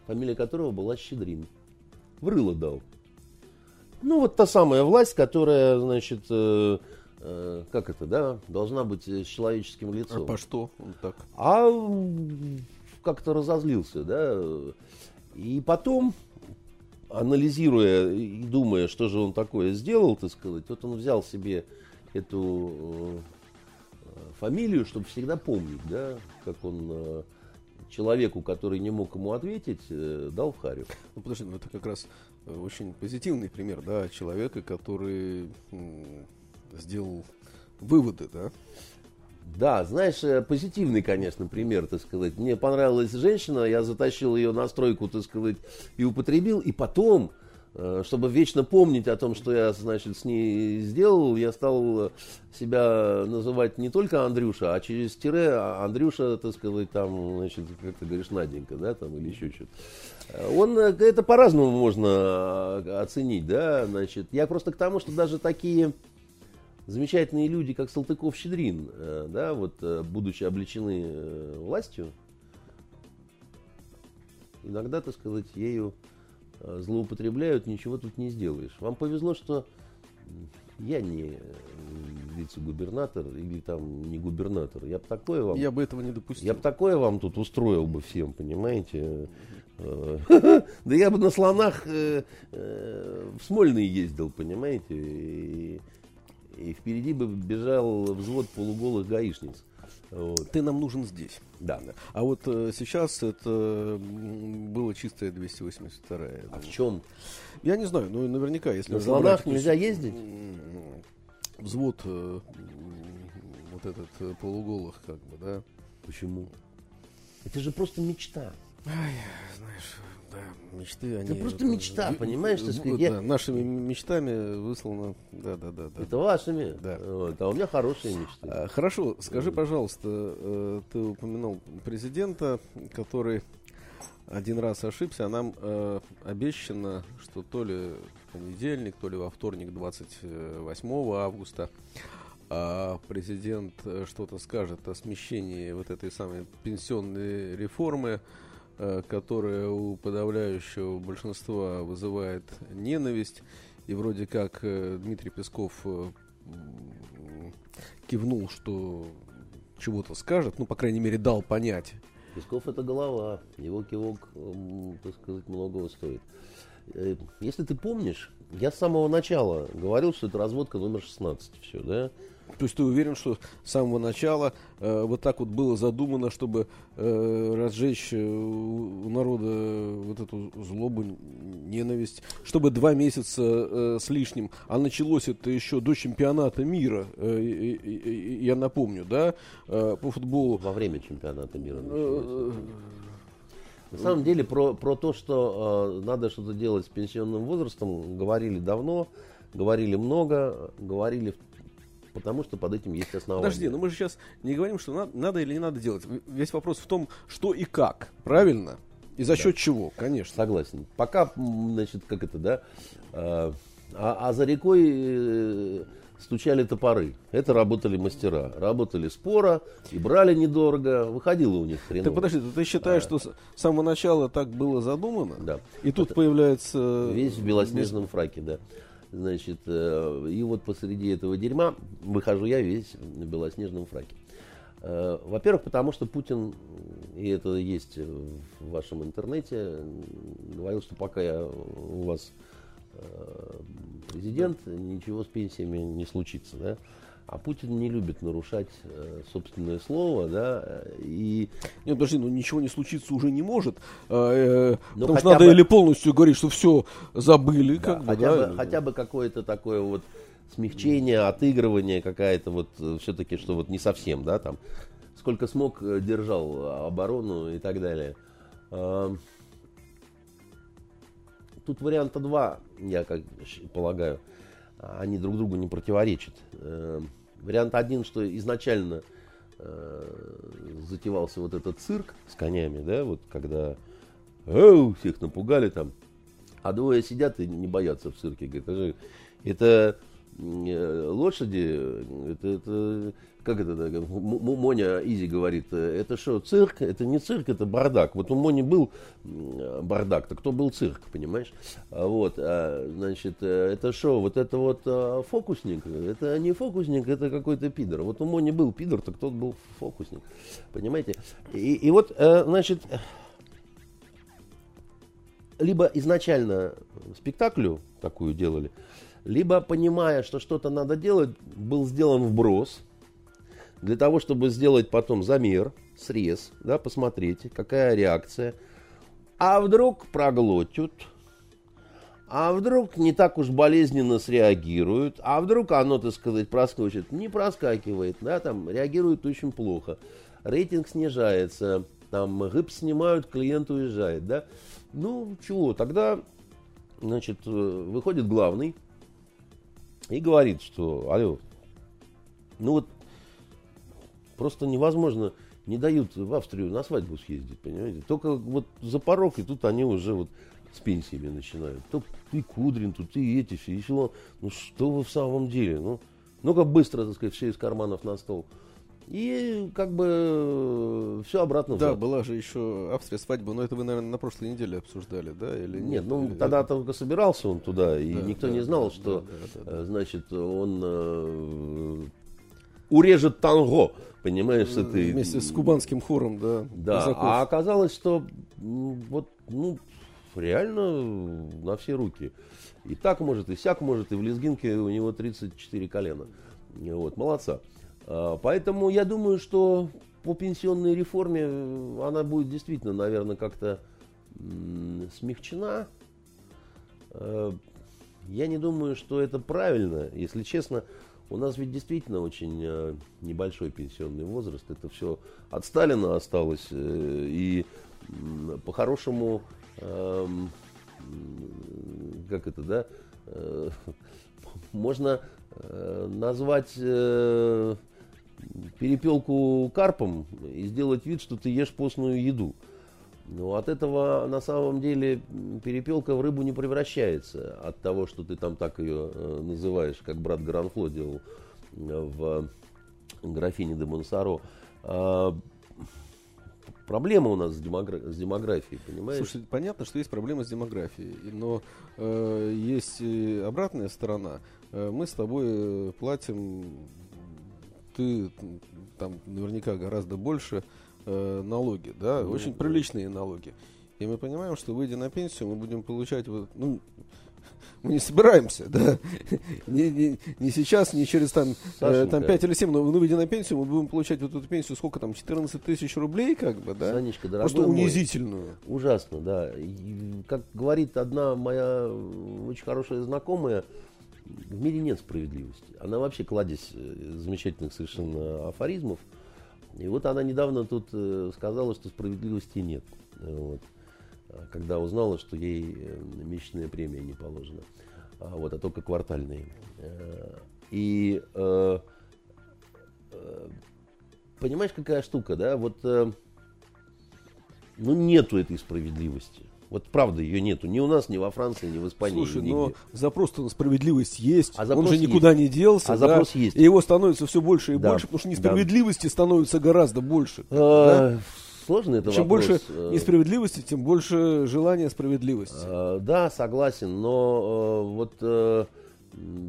[0.06, 1.48] фамилия которого была Щедрин.
[2.22, 2.82] Врыло дал.
[4.02, 6.78] Ну, вот та самая власть, которая, значит, э,
[7.22, 10.24] э, как это, да, должна быть с человеческим лицом.
[10.24, 11.16] А по что он так?
[11.36, 11.70] А
[13.04, 14.42] как-то разозлился, да.
[15.36, 16.14] И потом,
[17.10, 21.66] анализируя и думая, что же он такое сделал, так сказать, вот он взял себе
[22.14, 23.22] эту
[24.04, 27.24] э, фамилию, чтобы всегда помнить, да, как он э,
[27.90, 30.86] человеку, который не мог ему ответить, э, дал в харю.
[31.16, 32.08] Ну, подожди, ну это как раз
[32.48, 35.50] очень позитивный пример, да, человека, который
[36.74, 37.24] сделал
[37.80, 38.52] выводы, да?
[39.56, 42.38] Да, знаешь, э, позитивный, конечно, пример, так сказать.
[42.38, 45.56] Мне понравилась женщина, я затащил ее на стройку, так сказать,
[45.96, 47.32] и употребил, и потом,
[47.74, 52.12] э, чтобы вечно помнить о том, что я, значит, с ней сделал, я стал
[52.54, 58.06] себя называть не только Андрюша, а через тире Андрюша, так сказать, там, значит, как ты
[58.06, 59.72] говоришь, Наденька, да, там, или еще что-то.
[60.34, 64.28] Он, э, это по-разному можно э, оценить, да, значит.
[64.32, 65.94] Я просто к тому, что даже такие
[66.86, 72.12] замечательные люди, как Салтыков-Щедрин, э, да, вот, будучи обличены властью,
[74.64, 75.94] иногда, так сказать, ею
[76.60, 78.76] злоупотребляют, ничего тут не сделаешь.
[78.80, 79.66] Вам повезло, что
[80.80, 81.38] я не
[82.36, 84.84] вице-губернатор или там не губернатор.
[84.86, 85.58] Я бы такое вам...
[85.58, 86.46] Я бы этого не допустил.
[86.46, 89.30] Я бы такое вам тут устроил бы всем, понимаете?
[89.80, 90.20] Э,
[90.86, 95.80] да я бы на слонах э, э, в Смольный ездил, понимаете?
[96.58, 99.64] И впереди бы бежал взвод полуголых гаишниц.
[100.10, 100.52] Вот.
[100.52, 101.40] Ты нам нужен здесь.
[101.60, 101.82] Да.
[102.14, 107.02] А вот э, сейчас это было чистое 282 я А в чем?
[107.62, 110.14] Я не знаю, ну наверняка, если На слонах нельзя ездить?
[111.58, 112.40] Взвод э,
[113.74, 115.62] вот этот полуголых, как бы, да.
[116.06, 116.48] Почему?
[117.44, 118.54] Это же просто мечта.
[118.88, 119.98] Знаешь,
[120.32, 121.40] да, мечты, они...
[121.40, 125.90] просто мечта, понимаешь, так сказать, я- да, нашими мечтами выслано, да, да, да.
[125.90, 126.04] да.
[126.04, 126.78] Это вашими.
[126.82, 126.98] Да.
[127.00, 128.48] Вот, а у меня хорошие мечты.
[128.48, 132.60] А, Хорошо, скажи, пожалуйста, э, ты упомянул президента,
[132.94, 133.42] который
[134.28, 137.92] один раз ошибся, а нам э, обещано, что то ли
[138.28, 141.70] в понедельник, то ли во вторник, 28 августа,
[142.50, 148.20] а президент э, что-то скажет о смещении вот этой самой пенсионной реформы,
[149.08, 153.42] которая у подавляющего большинства вызывает ненависть.
[153.88, 156.10] И вроде как э, Дмитрий Песков э,
[158.08, 159.08] кивнул, что
[159.80, 161.94] чего-то скажет, ну, по крайней мере, дал понять.
[162.36, 163.42] Песков это голова.
[163.58, 164.28] Его кивок,
[165.04, 166.22] так сказать, многого стоит.
[166.94, 171.52] Э, Если ты помнишь, я с самого начала говорил, что это разводка номер 16.
[171.62, 172.12] Все, да?
[172.58, 176.68] То есть ты уверен, что с самого начала э, вот так вот было задумано, чтобы
[176.96, 179.46] э, разжечь э, у народа
[180.06, 181.04] вот эту злобу,
[181.68, 187.40] ненависть, чтобы два месяца э, с лишним, а началось это еще до чемпионата мира, э,
[187.40, 189.36] и- я напомню, да,
[189.68, 190.58] э, по футболу.
[190.58, 191.78] Во время чемпионата мира.
[191.78, 192.54] Э, началось.
[193.92, 198.60] На самом деле про, про то, что э, надо что-то делать с пенсионным возрастом, говорили
[198.60, 199.08] давно,
[199.54, 201.47] говорили много, говорили в-
[202.18, 203.46] потому, что под этим есть основания.
[203.46, 206.04] Подожди, ну мы же сейчас не говорим, что надо, надо или не надо делать.
[206.28, 208.78] Весь вопрос в том, что и как, правильно?
[209.18, 210.36] И за счет чего, конечно.
[210.36, 210.86] Согласен.
[210.96, 212.62] Пока, значит, как это, да,
[213.14, 213.52] э,
[213.94, 215.84] а, а за рекой э,
[216.20, 217.16] стучали топоры.
[217.32, 218.54] Это работали мастера.
[218.58, 219.62] Работали спора
[219.92, 221.06] и брали недорого.
[221.06, 222.06] Выходило у них хреново.
[222.06, 225.36] Так подожди, ты считаешь, что с самого начала так было задумано?
[225.40, 225.60] Да.
[225.84, 227.10] И тут появляется...
[227.12, 228.60] Весь в белоснежном фраке, да.
[229.12, 234.16] Значит, э, и вот посреди этого дерьма выхожу я весь в белоснежном фраке.
[234.82, 236.54] Э, Во-первых, потому что Путин,
[237.16, 239.80] и это есть в вашем интернете,
[240.56, 242.34] говорил, что пока я у вас
[242.94, 243.60] э,
[244.10, 246.78] президент, ничего с пенсиями не случится, да.
[247.28, 251.50] А Путин не любит нарушать э, собственное слово, да, э, и
[251.86, 253.76] Нет, подожди, ну ничего не случиться уже не может.
[254.08, 258.00] э, э, Ну, потому что надо бы- или полностью говорить, что все забыли, Да, как
[258.00, 260.04] бы, хотя, да, бы, хотя бы какое-то такое вот
[260.56, 262.70] смягчение, отыгрывание какая-то вот
[263.02, 264.58] все-таки, что вот не совсем, да, там,
[265.18, 268.16] сколько смог, э, держал оборону и так далее.
[268.72, 269.14] А,
[271.66, 273.20] Тут варианта два, я как
[273.74, 274.22] полагаю,
[274.80, 276.34] они друг другу не противоречат.
[276.60, 277.02] Э,
[277.44, 279.04] Вариант один, что изначально
[279.60, 280.08] э,
[280.90, 283.76] затевался вот этот цирк с конями, да, вот когда
[284.46, 285.92] «Ау!» всех напугали там,
[286.64, 288.48] а двое сидят и не боятся в цирке.
[288.48, 288.96] Говорят,
[289.44, 290.00] это, это
[290.40, 293.14] э, лошади, это, это-
[293.48, 293.72] как это,
[294.10, 296.82] Моня Изи говорит, э, это что, цирк?
[296.82, 298.14] Это не цирк, это бардак.
[298.14, 298.92] Вот у Мони был
[299.24, 301.54] бардак, то кто был цирк, понимаешь?
[301.90, 305.88] А Вот, а, значит, э, это что, вот это вот а, фокусник?
[305.88, 308.02] Это не фокусник, это какой-то пидор.
[308.02, 310.20] Вот у Мони был пидор, так тот был фокусник,
[310.74, 311.14] понимаете?
[311.54, 312.82] И, и вот, э, значит,
[315.58, 316.74] либо изначально
[317.16, 318.72] спектаклю такую делали,
[319.24, 322.82] либо понимая, что что-то надо делать, был сделан вброс
[323.82, 328.56] для того, чтобы сделать потом замер, срез, да, посмотреть, какая реакция.
[329.38, 330.92] А вдруг проглотят,
[332.28, 337.12] а вдруг не так уж болезненно среагируют, а вдруг оно, так сказать, проскочит.
[337.12, 339.98] Не проскакивает, да, там реагирует очень плохо.
[340.44, 344.46] Рейтинг снижается, там гипс снимают, клиент уезжает, да.
[344.94, 346.20] Ну, чего, тогда,
[347.02, 348.76] значит, э, выходит главный
[350.10, 351.38] и говорит, что, алло,
[352.60, 352.88] ну вот
[354.38, 355.34] просто невозможно,
[355.66, 358.02] не дают в Австрию на свадьбу съездить, понимаете.
[358.08, 360.30] Только вот за порог, и тут они уже вот
[360.74, 361.80] с пенсиями начинают.
[361.92, 364.12] То и Кудрин, тут и эти все, и Филон.
[364.42, 365.80] Ну что вы в самом деле?
[365.80, 366.00] Ну,
[366.44, 368.46] ну-ка быстро, так сказать, все из карманов на стол.
[369.10, 372.00] И как бы все обратно Да, взад.
[372.00, 375.58] была же еще Австрия свадьба, но это вы, наверное, на прошлой неделе обсуждали, да?
[375.58, 378.86] Или Нет, ну Или- тогда только собирался он туда, и Да, никто да, не знал,
[378.90, 379.26] да, что, да,
[379.56, 379.72] да, да.
[379.80, 382.06] э, значит, он э,
[382.90, 383.92] урежет танго,
[384.24, 385.12] понимаешь, с этой...
[385.12, 386.66] Вместе с кубанским хором, да.
[386.76, 387.24] Да, казаков.
[387.24, 388.24] а оказалось, что
[388.58, 389.80] вот, ну,
[390.36, 392.32] реально на все руки.
[392.86, 396.28] И так может, и сяк может, и в лезгинке у него 34 колена.
[396.76, 397.60] Вот, молодца.
[398.06, 399.90] А, Поэтому я думаю, что
[400.24, 403.80] по пенсионной реформе э, она будет действительно, наверное, как-то
[405.20, 405.88] смягчена.
[407.12, 407.52] Э,
[408.30, 410.10] Я не думаю, что это правильно.
[410.14, 410.84] Если честно,
[411.30, 414.64] у нас ведь действительно очень э, небольшой пенсионный возраст.
[414.70, 415.20] Это все
[415.50, 416.68] от Сталина осталось.
[416.72, 417.66] э, И
[418.66, 419.42] по-хорошему,
[419.78, 420.50] эм,
[422.30, 422.86] как это, да,
[423.28, 423.70] э,
[424.72, 425.20] можно
[426.08, 426.72] назвать
[428.78, 432.54] перепелку карпом и сделать вид, что ты ешь постную еду.
[433.28, 435.22] Но от этого на самом деле
[435.64, 437.60] перепелка в рыбу не превращается.
[437.62, 441.20] От того, что ты там так ее э, называешь, как брат Гранфло делал
[441.74, 442.50] э, в
[443.24, 444.40] графине де Монсоро.
[444.84, 445.36] А,
[446.88, 449.18] проблема у нас с, демогра- с демографией, понимаешь?
[449.18, 451.62] Слушай, понятно, что есть проблемы с демографией, но
[451.98, 454.40] э, есть и обратная сторона.
[454.72, 456.88] Э, мы с тобой платим,
[457.96, 458.32] ты
[458.98, 460.64] там наверняка гораздо больше
[461.08, 463.54] налоги, да, Ну, очень приличные налоги.
[464.00, 466.80] И мы понимаем, что выйдя на пенсию, мы будем получать, вот, ну,
[467.84, 469.00] мы не собираемся, да,
[469.68, 472.22] не, не- не сейчас, не через там, э, там Сашенька.
[472.22, 475.00] 5 или 7, но ну, выйдя на пенсию, мы будем получать вот эту пенсию, сколько
[475.00, 476.94] там, 14 тысяч рублей, как бы, да?
[476.94, 478.58] Санечка, дорогой Просто мой, унизительную.
[478.68, 479.52] Ужасно, да.
[479.58, 483.64] И, как говорит одна моя э, очень хорошая знакомая,
[484.26, 485.74] в мире нет справедливости.
[485.80, 489.00] Она вообще кладезь э, замечательных совершенно афоризмов.
[489.78, 492.84] И вот она недавно тут э, сказала, что справедливости нет.
[493.20, 493.62] Вот.
[494.30, 497.62] А Когда узнала, что ей э, месячная премия не положена.
[498.20, 499.46] А, вот, а только квартальные.
[499.78, 500.38] Э,
[500.72, 501.22] И
[504.40, 505.58] понимаешь, какая штука, да?
[505.58, 506.14] Вот ну,
[507.78, 509.44] нету этой справедливости.
[509.70, 510.66] Вот правда ее нету.
[510.68, 512.16] Ни у нас, ни во Франции, ни в Испании.
[512.16, 512.52] Слушай, нигде.
[512.54, 514.54] но запрос-то на справедливость есть.
[514.56, 515.06] А Он же есть.
[515.08, 515.94] никуда не делся.
[515.94, 516.56] А да, запрос есть.
[516.56, 518.32] И его становится все больше и Да, больше, потому что да.
[518.32, 520.46] несправедливости становится гораздо больше.
[520.50, 521.14] да?
[521.16, 521.18] Э,
[521.66, 522.48] Сложный это Чем вопрос.
[522.48, 525.66] больше Э, несправедливости, тем больше желания справедливости.
[525.66, 528.68] э, Да, согласен, но э, вот м,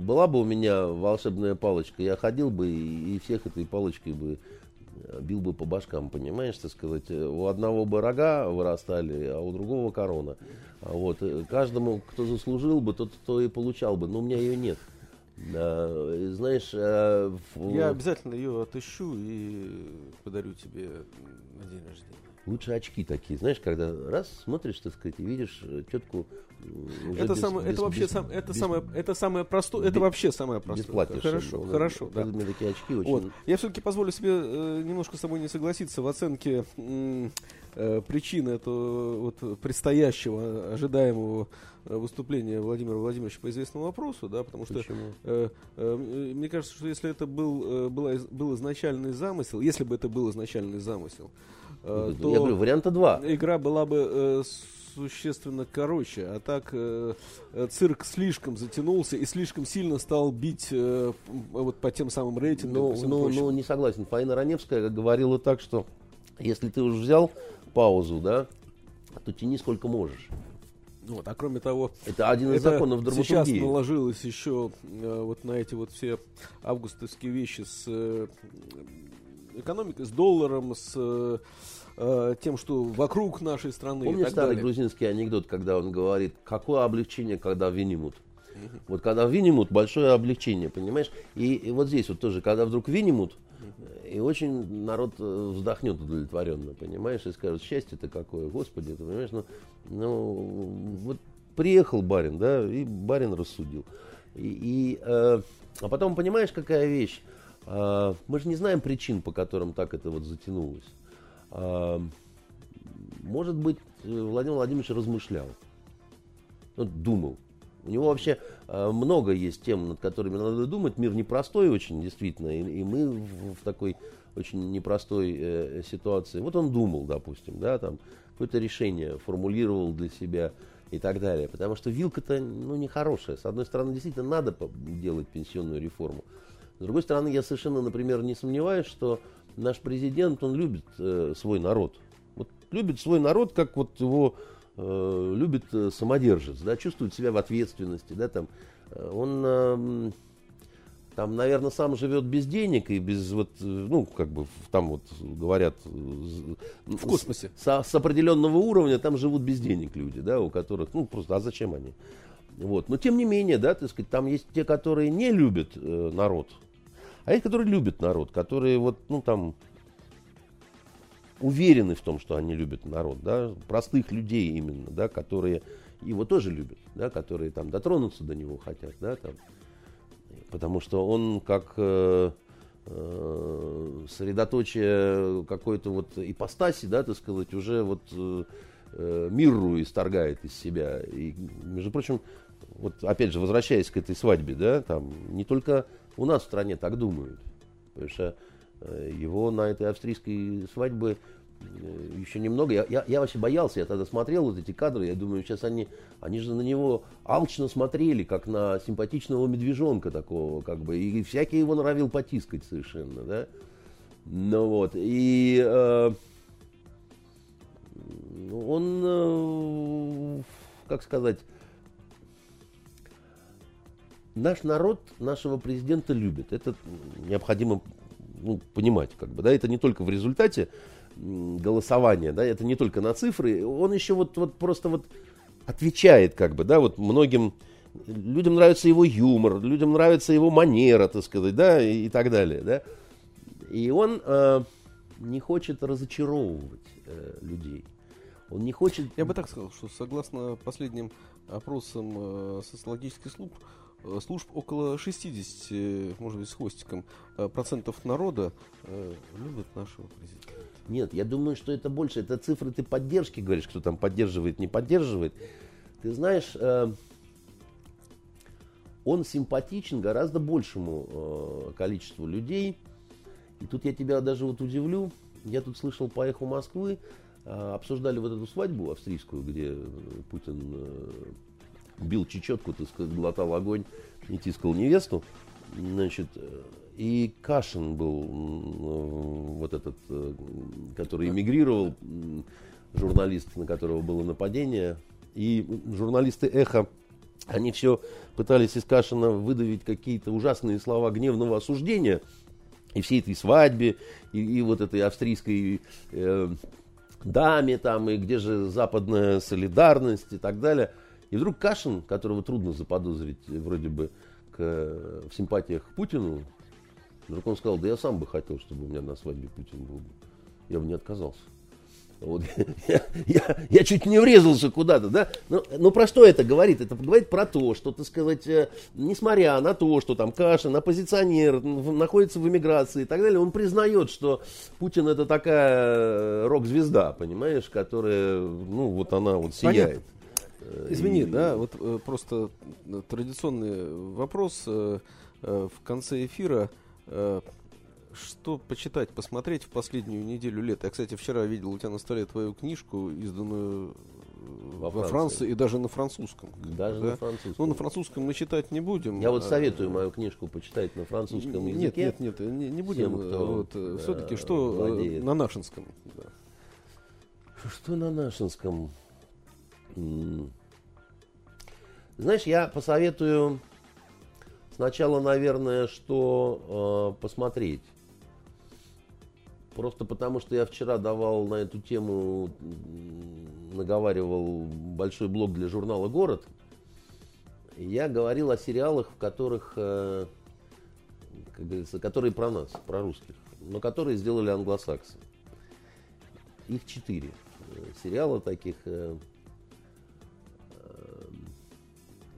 [0.04, 4.38] была бы у меня волшебная палочка, я ходил бы и, и всех этой палочкой бы
[5.20, 7.05] бил бы по башкам, понимаешь, так сказать.
[7.11, 10.36] Э, У одного бы рога вырастали, а у другого корона.
[10.80, 11.18] А Вот.
[11.22, 14.78] э, Каждому, кто заслужил бы, тот, кто и получал бы, но у меня ее нет.
[15.36, 15.88] Да,
[16.34, 19.88] знаешь, в- Я обязательно ее отыщу и
[20.24, 20.88] подарю тебе
[21.59, 22.16] на день рождения.
[22.46, 26.26] Лучше очки такие, знаешь, когда раз смотришь, так сказать, и видишь тетку.
[27.16, 30.32] Это, самое, без- это вообще без- сам, это без- самое, это самое простое, это вообще
[30.32, 30.84] самое простое.
[30.84, 31.30] бесплатнейшее.
[31.32, 32.24] Хорошо, Ну, хорошо, да.
[32.24, 33.11] Меня такие очки очень.
[33.11, 33.24] Вот.
[33.46, 39.16] Я все-таки позволю себе э, немножко с тобой не согласиться в оценке э, причин этого
[39.40, 41.48] вот, предстоящего ожидаемого
[41.86, 45.12] э, выступления Владимира Владимировича по известному вопросу, да, потому что Почему?
[45.24, 45.96] э, э,
[46.34, 50.30] мне кажется, что если это был, э, была был изначальный замысел, если бы это был
[50.30, 51.30] изначальный замысел,
[51.84, 53.20] э, Ну, Я говорю, то варианта два.
[53.24, 54.42] игра была бы э,
[54.99, 57.14] существенно короче, а так э,
[57.53, 62.82] э, цирк слишком затянулся и слишком сильно стал бить э, вот по тем самым рейтингам.
[62.82, 63.46] Ну, ну, прочему.
[63.46, 64.07] ну, не согласен.
[64.07, 65.86] Фаина Раневская говорила так, что
[66.38, 67.30] если ты уже взял
[67.74, 68.46] паузу, да,
[69.24, 70.28] то тяни сколько можешь.
[71.07, 73.61] Вот, а кроме того, Это один из это законов сейчас драматургии.
[73.61, 76.18] наложилось еще э, вот на эти вот все
[76.62, 78.26] августовские вещи с э,
[79.55, 81.38] экономикой, с долларом, с э,
[81.99, 84.62] э, тем, что вокруг нашей страны и Помнишь так старый далее.
[84.62, 88.14] грузинский анекдот, когда он говорит, какое облегчение, когда винемут?
[88.88, 91.11] Вот когда винемут, большое облегчение, понимаешь?
[91.36, 93.36] И, и вот здесь вот тоже, когда вдруг винемут,
[94.05, 99.44] и очень народ э, вздохнет удовлетворенно, понимаешь, и скажет, счастье-то какое, господи, ты понимаешь, ну,
[99.90, 100.32] ну,
[101.03, 101.18] вот
[101.57, 103.84] приехал барин, да, и барин рассудил.
[104.34, 105.40] И, и, э,
[105.80, 107.20] а потом, понимаешь, какая вещь?
[107.66, 110.84] А, мы же не знаем причин, по которым так это вот затянулось.
[111.51, 112.11] Может
[113.57, 115.49] быть, э, Владимир Владимирович размышлял,
[116.76, 117.36] ну, думал.
[117.84, 120.99] У него вообще э, много есть тем, над которыми надо думать.
[120.99, 123.96] Мир непростой очень, действительно, и, мы в, такой
[124.34, 126.40] очень непростой э, ситуации.
[126.40, 127.99] Вот он думал, допустим, да, там
[128.32, 130.53] какое-то решение формулировал для себя
[130.90, 131.49] и так далее.
[131.49, 133.36] Потому что вилка-то, ну, нехорошая.
[133.36, 134.55] С одной стороны, действительно надо
[135.03, 136.24] делать пенсионную реформу.
[136.78, 139.20] С другой стороны, я совершенно, например, не сомневаюсь, что
[139.59, 141.94] наш президент, он любит э, свой народ.
[142.36, 144.34] Вот любит свой народ, как вот его
[144.76, 148.48] э, любит э, самодержец, да, чувствует себя в ответственности, да, там,
[148.90, 150.12] Э, он эм,
[151.14, 155.02] там, наверное, сам живет без денег и без вот, э, ну, как бы, там вот
[155.20, 156.54] говорят, э,
[156.86, 157.50] В космосе.
[157.56, 161.40] с, с определенного уровня там живут без денег люди, да, у которых, ну, просто, а
[161.40, 161.92] зачем они?
[162.56, 162.88] Вот.
[162.88, 166.48] Но тем не менее, да, так сказать, там есть те, которые не любят э, народ.
[167.29, 169.55] А есть, которые любят народ, которые вот, ну там,
[171.41, 175.61] уверены в том, что они любят народ, да, простых людей именно, да, которые
[176.01, 179.33] его тоже любят, да, которые там дотронуться до него хотят, да, там,
[180.51, 182.31] потому что он как э,
[182.87, 188.45] э, средоточие какой-то вот ипостаси, да, так сказать, уже вот э,
[188.95, 191.01] э, миру исторгает из себя.
[191.01, 192.22] И, между прочим,
[192.76, 195.85] вот опять же, возвращаясь к этой свадьбе, да, там не только
[196.18, 197.38] у нас в стране так думают,
[197.94, 198.36] потому что
[198.80, 201.16] э, его на этой австрийской свадьбе
[201.60, 202.74] э, еще немного.
[202.74, 205.86] Я, я, я вообще боялся, я тогда смотрел вот эти кадры, я думаю, сейчас они,
[206.20, 211.60] они же на него алчно смотрели, как на симпатичного медвежонка такого, как бы, и всякий
[211.60, 213.46] его норовил потискать совершенно, да.
[214.26, 216.12] Ну вот, и э,
[218.52, 220.42] он, э,
[220.88, 221.38] как сказать,
[224.43, 226.53] наш народ нашего президента любит.
[226.53, 226.74] Это
[227.26, 227.80] необходимо
[228.41, 230.68] ну, понимать, как бы, да, это не только в результате
[231.16, 235.07] голосования, да, это не только на цифры, он еще вот, вот просто вот
[235.66, 237.55] отвечает, как бы, да, вот многим
[238.07, 242.61] людям нравится его юмор, людям нравится его манера, так сказать, да, и, и так далее,
[242.61, 242.82] да,
[243.70, 244.62] и он э,
[245.18, 247.84] не хочет разочаровывать э, людей.
[248.51, 249.07] Он не хочет...
[249.16, 251.11] Я бы так сказал, что согласно последним
[251.49, 253.53] опросам э, социологических служб,
[254.20, 257.05] служб около 60, э, может быть, с хвостиком,
[257.36, 258.53] э, процентов народа
[258.84, 260.49] э, любят нашего президента.
[260.88, 262.20] Нет, я думаю, что это больше.
[262.20, 265.34] Это цифры ты поддержки говоришь, кто там поддерживает, не поддерживает.
[266.03, 266.92] Ты знаешь, э,
[269.05, 272.76] он симпатичен гораздо большему э, количеству людей.
[273.61, 275.11] И тут я тебя даже вот удивлю.
[275.44, 276.99] Я тут слышал по эху Москвы,
[277.44, 279.76] э, обсуждали вот эту свадьбу австрийскую, где
[280.30, 281.12] Путин э,
[282.01, 283.84] бил чечетку, так сказать, глотал огонь
[284.28, 285.22] и тискал невесту.
[285.76, 286.62] Значит, э,
[286.96, 288.22] и Кашин был
[289.59, 290.32] вот этот, э,
[290.96, 291.94] который эмигрировал,
[292.94, 294.96] журналист, на которого было нападение.
[295.34, 296.88] И журналисты «Эхо»,
[297.46, 298.01] они все
[298.36, 302.20] пытались из Кашина выдавить какие-то ужасные слова гневного осуждения
[302.94, 303.96] и всей этой свадьбе,
[304.32, 305.80] и, и вот этой австрийской
[306.12, 306.49] э,
[307.24, 310.90] даме там, и где же западная солидарность и так далее.
[311.31, 314.11] И вдруг Кашин, которого трудно заподозрить вроде бы
[314.53, 316.43] к, в симпатиях к Путину,
[317.29, 320.01] вдруг он сказал, да я сам бы хотел, чтобы у меня на свадьбе Путин был.
[320.68, 321.41] Я бы не отказался.
[322.20, 322.43] Вот.
[322.89, 325.29] Я, я, я чуть не врезался куда-то, да?
[325.49, 326.81] Но, ну, но про что это говорит?
[326.81, 331.62] Это говорит про то, что, так сказать, э, несмотря на то, что там Кашин, оппозиционер,
[331.62, 334.43] находится в эмиграции и так далее, он признает, что
[334.81, 340.03] Путин это такая э, рок-звезда, понимаешь, которая, ну, вот она вот сияет.
[340.03, 340.17] Понятно.
[340.90, 341.24] Извини, и...
[341.24, 342.50] да, вот э, просто
[343.08, 346.70] традиционный вопрос в конце эфира
[348.12, 350.86] что почитать, посмотреть в последнюю неделю лета?
[350.86, 353.94] Я, кстати, вчера видел у тебя на столе твою книжку, изданную
[354.78, 355.50] во, во Франции.
[355.50, 356.50] и даже на французском.
[356.76, 357.10] Даже да?
[357.10, 357.54] на французском.
[357.58, 359.20] Ну, на французском мы читать не будем.
[359.20, 362.04] Я вот а, советую мою книжку почитать на французском языке.
[362.04, 363.14] Нет, нет, нет, не, не будем.
[363.14, 365.24] Кто, вот, Все-таки что э, владеет.
[365.24, 365.84] на нашинском?
[366.16, 366.24] Да.
[367.68, 368.90] Что на нашинском?
[372.18, 373.60] Знаешь, я посоветую
[374.74, 377.82] сначала, наверное, что э, посмотреть
[379.78, 382.50] Просто потому, что я вчера давал на эту тему,
[383.72, 386.42] наговаривал большой блог для журнала «Город».
[387.76, 390.26] Я говорил о сериалах, в которых, э,
[391.52, 395.16] как говорится, которые про нас, про русских, но которые сделали англосаксы.
[396.66, 397.30] Их четыре
[398.02, 399.16] сериала таких, э, э,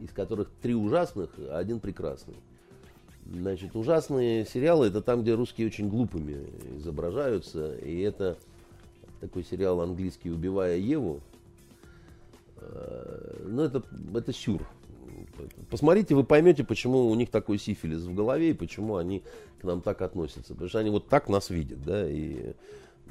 [0.01, 2.36] из которых три ужасных, а один прекрасный.
[3.26, 6.46] Значит, ужасные сериалы это там, где русские очень глупыми
[6.79, 7.76] изображаются.
[7.76, 8.37] И это
[9.20, 11.20] такой сериал английский «Убивая Еву».
[12.57, 13.83] Э, ну, это,
[14.14, 14.66] это сюр.
[15.70, 19.22] Посмотрите, вы поймете, почему у них такой сифилис в голове и почему они
[19.61, 20.54] к нам так относятся.
[20.54, 22.54] Потому что они вот так нас видят, да, и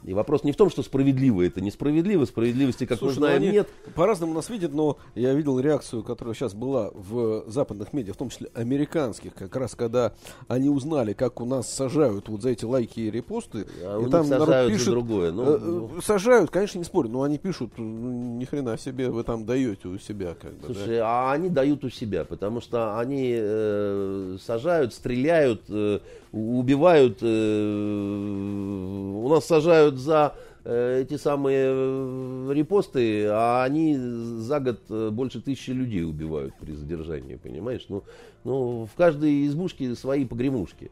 [0.03, 3.51] и вопрос не в том, что справедливо это несправедливо, справедливости, как Слушай, мы знаем, они
[3.51, 3.69] нет.
[3.95, 8.29] По-разному нас видят, но я видел реакцию, которая сейчас была в западных медиа, в том
[8.29, 10.13] числе американских, как раз когда
[10.47, 13.67] они узнали, как у нас сажают вот за эти лайки и репосты.
[13.83, 15.31] А и там сажают пишет, за другое.
[15.31, 16.01] Ну, э, ну.
[16.01, 19.97] Сажают, конечно, не спорю, но они пишут, ну, ни хрена себе вы там даете у
[19.97, 20.35] себя.
[20.39, 21.07] Как бы, Слушай, да?
[21.07, 25.99] а они дают у себя, потому что они э, сажают, стреляют, э,
[26.31, 27.19] убивают.
[27.21, 28.39] Э,
[29.19, 35.41] у нас сажают за э, эти самые э, репосты, а они за год э, больше
[35.41, 37.85] тысячи людей убивают при задержании, понимаешь?
[37.89, 38.03] Ну,
[38.43, 40.91] ну в каждой избушке свои погремушки.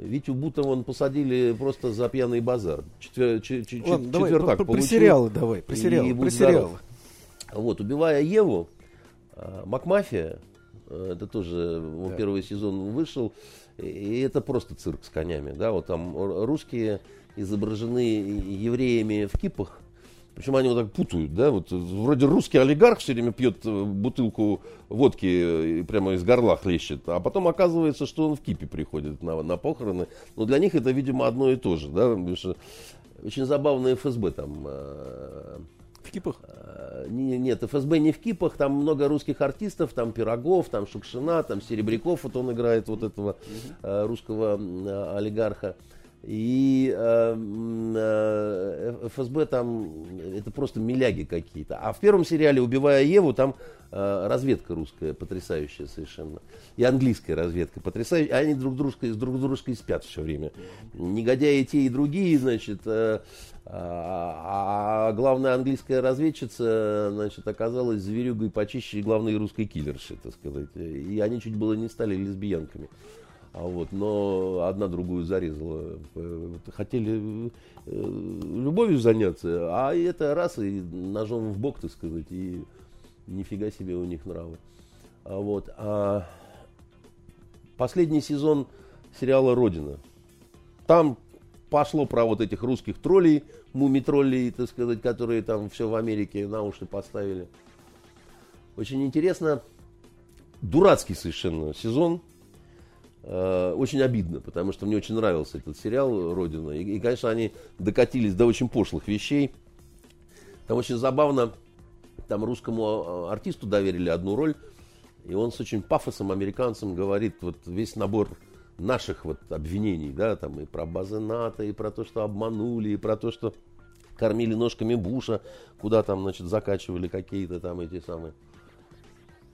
[0.00, 2.82] Витю Бутова он посадили просто за пьяный базар.
[2.98, 4.88] Четвер, ч, ч, Ладно, давай, четвертак про, про получил.
[4.88, 6.78] сериалы давай, про сериалы, про сериалы.
[7.54, 8.68] Вот, убивая Еву,
[9.64, 10.38] Макмафия,
[10.90, 12.16] это тоже ну, Да.
[12.16, 13.32] первый сезон вышел,
[13.78, 17.00] и- это просто цирк с конями, да, вот там русские
[17.36, 19.78] изображены евреями в кипах,
[20.34, 24.62] причем они вот так путают, да, вот вроде русский олигарх все время пьет э, бутылку
[24.88, 29.22] водки э, и прямо из горла хлещет, а потом оказывается, что он в кипе приходит
[29.22, 30.06] на, на похороны,
[30.36, 32.56] но для них это, видимо, одно и то же, да, потому что
[33.22, 35.58] очень забавный ФСБ там э,
[36.02, 36.40] В кипах?
[37.08, 41.60] Не- Нет, ФСБ не в кипах, там много русских артистов, там Пирогов, там Шукшина, там
[41.60, 43.36] Серебряков, вот он играет вот этого
[43.82, 44.54] русского
[45.16, 45.76] олигарха.
[46.24, 47.36] И э,
[47.96, 49.90] э, ФСБ там,
[50.36, 51.78] это просто миляги какие-то.
[51.78, 53.56] А в первом сериале «Убивая Еву» там
[53.90, 56.40] э, разведка русская потрясающая совершенно.
[56.76, 58.34] И английская разведка потрясающая.
[58.34, 60.52] А Они друг дружкой, друг дружкой спят все время.
[60.94, 62.82] Негодяи те и другие, значит.
[62.86, 63.18] э,
[63.64, 70.68] а, а главная английская разведчица, значит, оказалась зверюгой почище главной русской киллерши, так сказать.
[70.76, 72.88] И они чуть было не стали лесбиянками.
[73.52, 75.98] А вот, но одна другую зарезала.
[76.14, 77.50] Э, Хотели
[77.84, 82.64] э, любовью заняться, а это раз и ножом в бок, так сказать, и
[83.26, 84.56] нифига себе у них нравы.
[85.24, 86.26] А вот, а
[87.76, 88.66] последний сезон
[89.20, 89.98] сериала «Родина».
[90.86, 91.18] Там
[91.68, 96.62] пошло про вот этих русских троллей, муми-троллей, так сказать, которые там все в Америке на
[96.62, 97.48] уши поставили.
[98.76, 99.62] Очень интересно.
[100.62, 102.20] Дурацкий совершенно сезон.
[103.24, 106.70] Э, Очень обидно, потому что мне очень нравился этот сериал «Родина».
[106.70, 109.52] И, и, конечно, они докатились до очень пошлых вещей.
[110.66, 111.52] Там очень забавно,
[112.28, 114.54] там русскому э, артисту доверили одну роль,
[115.24, 118.28] и он с очень пафосом американцам говорит вот весь набор
[118.78, 122.96] наших вот обвинений, да, там и про базы НАТО, и про то, что обманули, и
[122.96, 123.54] про то, что
[124.16, 125.42] кормили ножками Буша,
[125.80, 128.32] куда там, значит, закачивали какие-то там эти самые.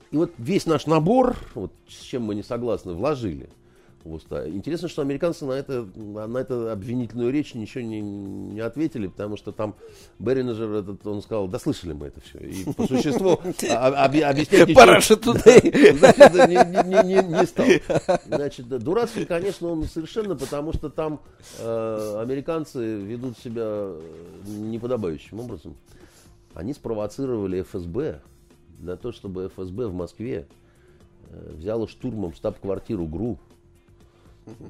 [0.09, 3.49] И вот весь наш набор, вот с чем мы не согласны, вложили
[4.03, 4.47] в уста.
[4.47, 9.37] Интересно, что американцы на это, на, на эту обвинительную речь ничего не, не ответили, потому
[9.37, 9.75] что там
[10.19, 12.39] Беринджер, этот, он сказал, да слышали мы это все.
[12.39, 13.39] И по существу
[13.69, 15.41] а- объ- объяснять Параша туда.
[15.43, 17.65] да, да, не, стал.
[18.25, 21.19] Значит, дурацкий, конечно, он совершенно, потому что там
[21.59, 24.01] э, американцы ведут себя э,
[24.47, 25.75] неподобающим образом.
[26.53, 28.21] Они спровоцировали ФСБ
[28.79, 30.47] для того, чтобы ФСБ в Москве
[31.29, 33.37] э, взяла штурмом штаб-квартиру ГРУ.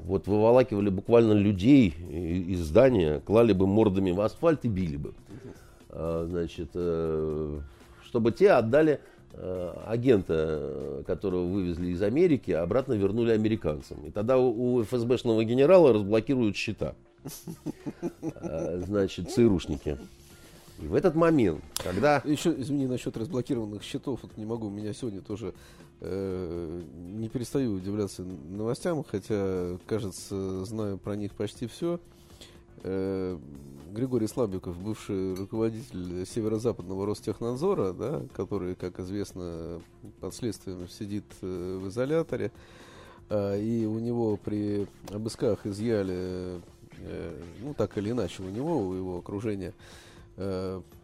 [0.06, 5.14] Вот выволакивали буквально людей из здания, клали бы мордами в асфальт и били бы.
[5.90, 7.60] А, Значит, э,
[8.06, 9.00] чтобы те отдали
[9.34, 13.98] э, агента, которого вывезли из Америки, обратно вернули американцам.
[14.06, 16.96] И тогда у у ФСБшного генерала разблокируют счета.
[18.36, 19.98] А, Значит, ЦРУшники.
[20.82, 22.22] И в этот момент, когда...
[22.26, 25.54] Еще, извини, насчет разблокированных счетов, вот не могу, меня сегодня тоже
[26.00, 32.00] э, не перестаю удивляться новостям, хотя, кажется, знаю про них почти все.
[32.84, 33.38] Э,
[33.92, 39.82] Григорий Слабиков, бывший руководитель северо-западного Ростехнадзора, да, который, как известно,
[40.22, 42.52] под следствием сидит э, в изоляторе,
[43.30, 46.62] а, и у него при обысках изъяли,
[47.00, 49.74] э, ну так или иначе, у него, у его окружения, э,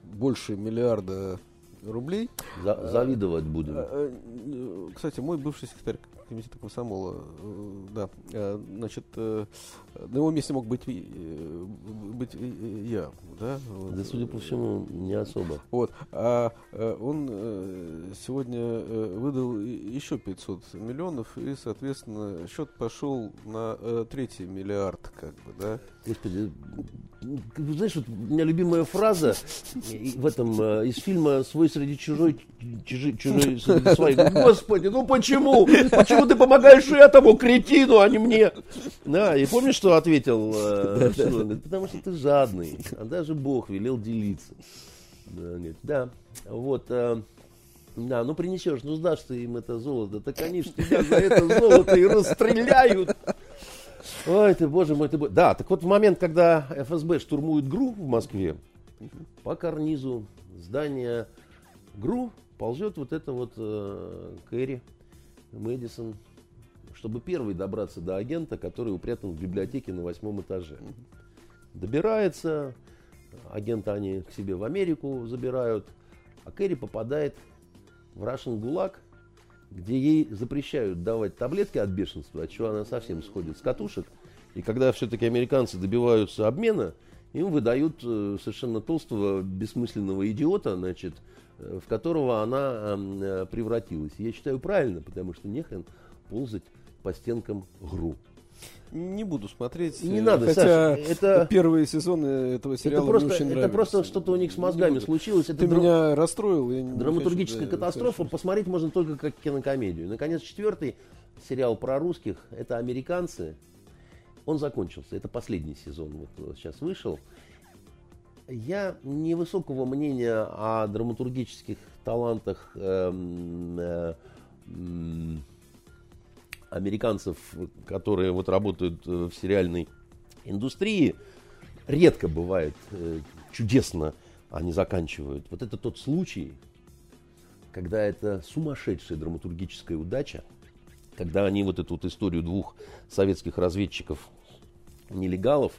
[0.04, 1.40] больше миллиарда
[1.86, 2.30] рублей.
[2.64, 3.74] за- завидовать будем.
[3.78, 5.98] А, э, Кстати, мой бывший секретарь
[6.28, 9.46] комитета комсомола, э, да, э, значит, э,
[10.08, 11.66] на его месте мог быть, э,
[12.14, 13.60] быть я, да?
[13.92, 15.60] Да, судя по всему, не особо.
[15.70, 15.92] Вот.
[16.12, 23.78] А э, он э, сегодня э, выдал еще 500 миллионов, и, соответственно, счет пошел на
[23.80, 25.80] э, третий миллиард, как бы, да?
[26.08, 26.52] Господи,
[27.58, 29.36] знаешь, вот у меня любимая фраза
[29.74, 32.38] в этом э, из фильма «Свой среди чужой,
[32.86, 34.18] чужой, чужой среди своих».
[34.34, 35.66] Господи, ну почему?
[35.66, 38.52] Почему ты помогаешь этому кретину, а не мне?
[39.06, 40.54] Да, и помнишь, что ответил?
[40.56, 41.12] э?
[41.16, 44.54] Говорит, Потому что ты жадный, а даже Бог велел делиться.
[45.28, 46.10] Да, говорит, да.
[46.48, 46.86] вот.
[46.90, 47.22] э,
[47.96, 51.60] Да, ну принесешь, ну сдашь ты им это золото, так они ж тебя за это
[51.60, 53.16] золото и расстреляют.
[54.28, 57.92] Ой, ты, боже мой, ты бо- Да, так вот в момент, когда ФСБ штурмует ГРУ
[57.92, 58.56] в Москве,
[59.44, 60.26] по карнизу
[60.58, 61.28] здания
[61.96, 64.82] ГРУ ползет вот это вот э, Кэрри
[65.52, 66.16] Мэдисон,
[66.94, 70.78] чтобы первый добраться до агента, который упрятан в библиотеке на восьмом этаже.
[71.74, 72.74] Добирается,
[73.52, 75.86] агента они к себе в Америку забирают,
[76.46, 77.36] а Кэрри попадает
[78.16, 79.00] в Russian ГУЛАГ,
[79.76, 84.06] где ей запрещают давать таблетки от бешенства, от чего она совсем сходит с катушек.
[84.56, 86.94] И когда все-таки американцы добиваются обмена,
[87.34, 91.14] им выдают э, совершенно толстого, бессмысленного идиота, значит,
[91.60, 94.14] э, в которого она э, превратилась.
[94.18, 95.84] Я считаю правильно, потому что нехрен
[96.30, 96.64] ползать
[97.04, 98.16] по стенкам ГРУ.
[98.92, 100.02] Не буду смотреть.
[100.04, 100.62] Не надо, хотя
[100.96, 102.26] Саша, это- первые сезоны
[102.56, 103.74] этого сериала это просто, мне очень это нравятся.
[103.74, 105.02] просто что-то у них с мозгами буду.
[105.06, 105.50] случилось.
[105.50, 106.72] Это Ты дра- меня расстроил.
[106.72, 108.30] Я не Драматургическая хочу, катастрофа совершенно.
[108.30, 110.08] посмотреть можно только как кинокомедию.
[110.08, 110.96] Наконец, четвертый
[111.50, 113.56] сериал про русских– это «Американцы».
[114.46, 115.16] Он закончился.
[115.18, 116.12] Это последний сезон.
[116.14, 117.20] Вот, вот сейчас вышел.
[118.48, 124.14] Я невысокого мнения о драматургических талантах эм, э,
[124.68, 125.44] м,
[126.70, 127.38] американцев,
[127.86, 129.88] которые вот работают э, в сериальной
[130.44, 131.16] индустрии.
[131.88, 133.20] Редко бывает э,
[133.52, 134.14] чудесно
[134.50, 135.46] они заканчивают.
[135.50, 136.54] Вот это тот случай,
[137.72, 140.44] когда это сумасшедшая драматургическая удача,
[141.18, 142.76] когда они вот эту вот историю двух
[143.10, 144.30] советских разведчиков
[145.10, 145.74] нелегалов,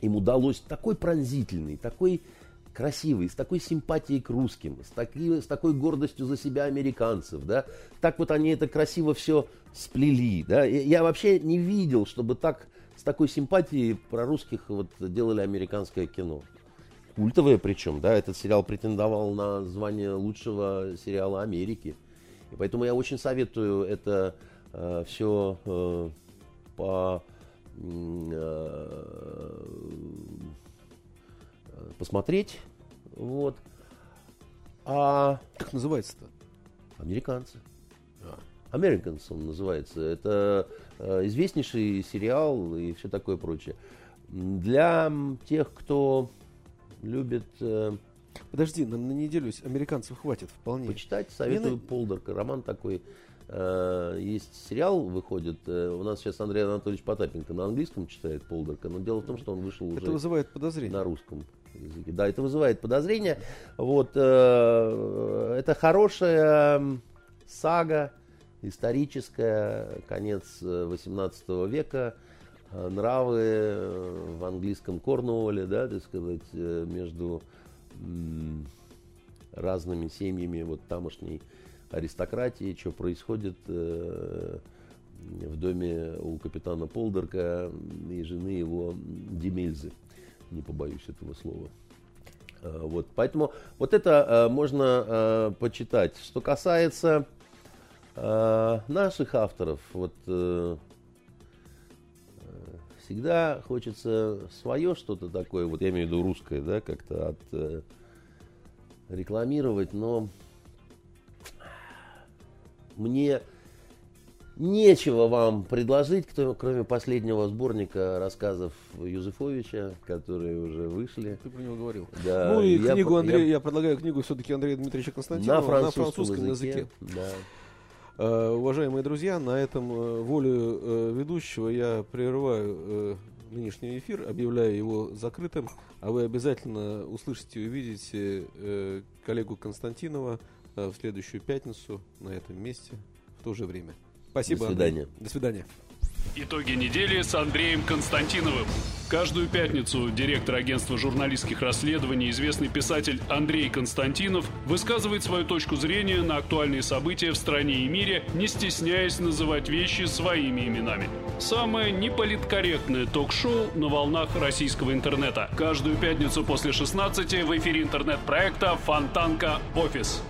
[0.00, 2.20] им удалось такой пронзительный, такой
[2.74, 7.64] красивый, с такой симпатией к русским, с, таки- с такой гордостью за себя американцев, да,
[8.00, 13.02] так вот они это красиво все сплели, да, я вообще не видел, чтобы так, с
[13.02, 16.42] такой симпатией про русских вот делали американское кино.
[17.16, 21.94] Культовое причем, да, этот сериал претендовал на звание лучшего сериала Америки.
[22.50, 24.34] И поэтому я очень советую это
[25.06, 25.56] все
[26.76, 27.22] по
[27.78, 29.50] м, э,
[31.98, 32.60] посмотреть.
[33.16, 33.56] Вот.
[34.84, 36.26] А Как называется-то?
[36.98, 37.58] американцы.
[38.72, 40.00] Americans он называется.
[40.00, 40.66] Это
[40.98, 43.76] э, известнейший сериал и все такое прочее.
[44.28, 45.12] Для
[45.46, 46.28] тех, кто
[47.02, 47.96] любит э,
[48.50, 50.88] Подожди, нам на неделю американцев хватит вполне.
[50.88, 52.34] почитать, советую на- Полдорка.
[52.34, 53.00] Роман такой.
[53.46, 55.68] э, есть сериал выходит.
[55.68, 59.52] у нас сейчас Андрей Анатольевич Потапенко на английском читает Полдорка, но дело в том, что
[59.52, 60.96] он вышел уже Это вызывает подозрение.
[60.98, 61.44] на русском
[61.78, 62.12] языке.
[62.12, 63.38] Да, это вызывает подозрения.
[63.76, 66.82] Вот, э, это хорошая
[67.46, 68.12] сага,
[68.62, 72.14] историческая, конец э, 18 века,
[72.72, 77.42] э, нравы э, в английском Корнуолле, да, так сказать, э, между
[79.52, 81.40] разными семьями вот тамошней
[81.90, 84.58] аристократии, что происходит э,
[85.20, 87.70] в доме у капитана Полдерка
[88.10, 89.92] и жены его Демельзы.
[90.50, 91.68] Не побоюсь этого слова.
[92.62, 96.16] Э, Вот, поэтому вот это э, можно э, почитать.
[96.18, 97.26] Что касается
[98.16, 100.76] наших авторов, вот э,
[102.36, 107.38] э, всегда хочется свое что-то такое, вот я имею в виду русское, да, как-то от
[107.50, 107.80] э,
[109.08, 110.28] рекламировать, но
[112.96, 113.42] мне
[114.56, 121.38] нечего вам предложить, кто- кроме последнего сборника рассказов Юзефовича, которые уже вышли.
[121.42, 122.06] Ты про него говорил.
[122.24, 125.90] Да, ну и я книгу Андрея, я- я, предлагаю книгу все-таки Андрея Дмитриевича Константинова на
[125.90, 126.86] французском, языке.
[127.00, 127.28] Да.
[128.16, 133.18] Э, Уважаемые друзья, на этом э, волю э, ведущего я прерываю
[133.50, 135.68] нынешний эфир, объявляю его закрытым,
[136.00, 140.38] а вы обязательно услышите и увидите коллегу Константинова
[140.76, 142.96] в следующую пятницу на этом месте
[143.40, 143.94] в то же время.
[144.34, 144.66] Спасибо.
[144.66, 144.88] До Андрей.
[144.90, 145.08] свидания.
[145.20, 145.66] До свидания.
[146.34, 148.66] Итоги недели с Андреем Константиновым.
[149.08, 156.38] Каждую пятницу директор агентства журналистских расследований, известный писатель Андрей Константинов высказывает свою точку зрения на
[156.38, 161.08] актуальные события в стране и мире, не стесняясь называть вещи своими именами.
[161.38, 165.48] Самое неполиткорректное ток-шоу на волнах российского интернета.
[165.56, 169.60] Каждую пятницу после 16 в эфире интернет-проекта «Фонтанка.
[169.76, 170.24] Офис».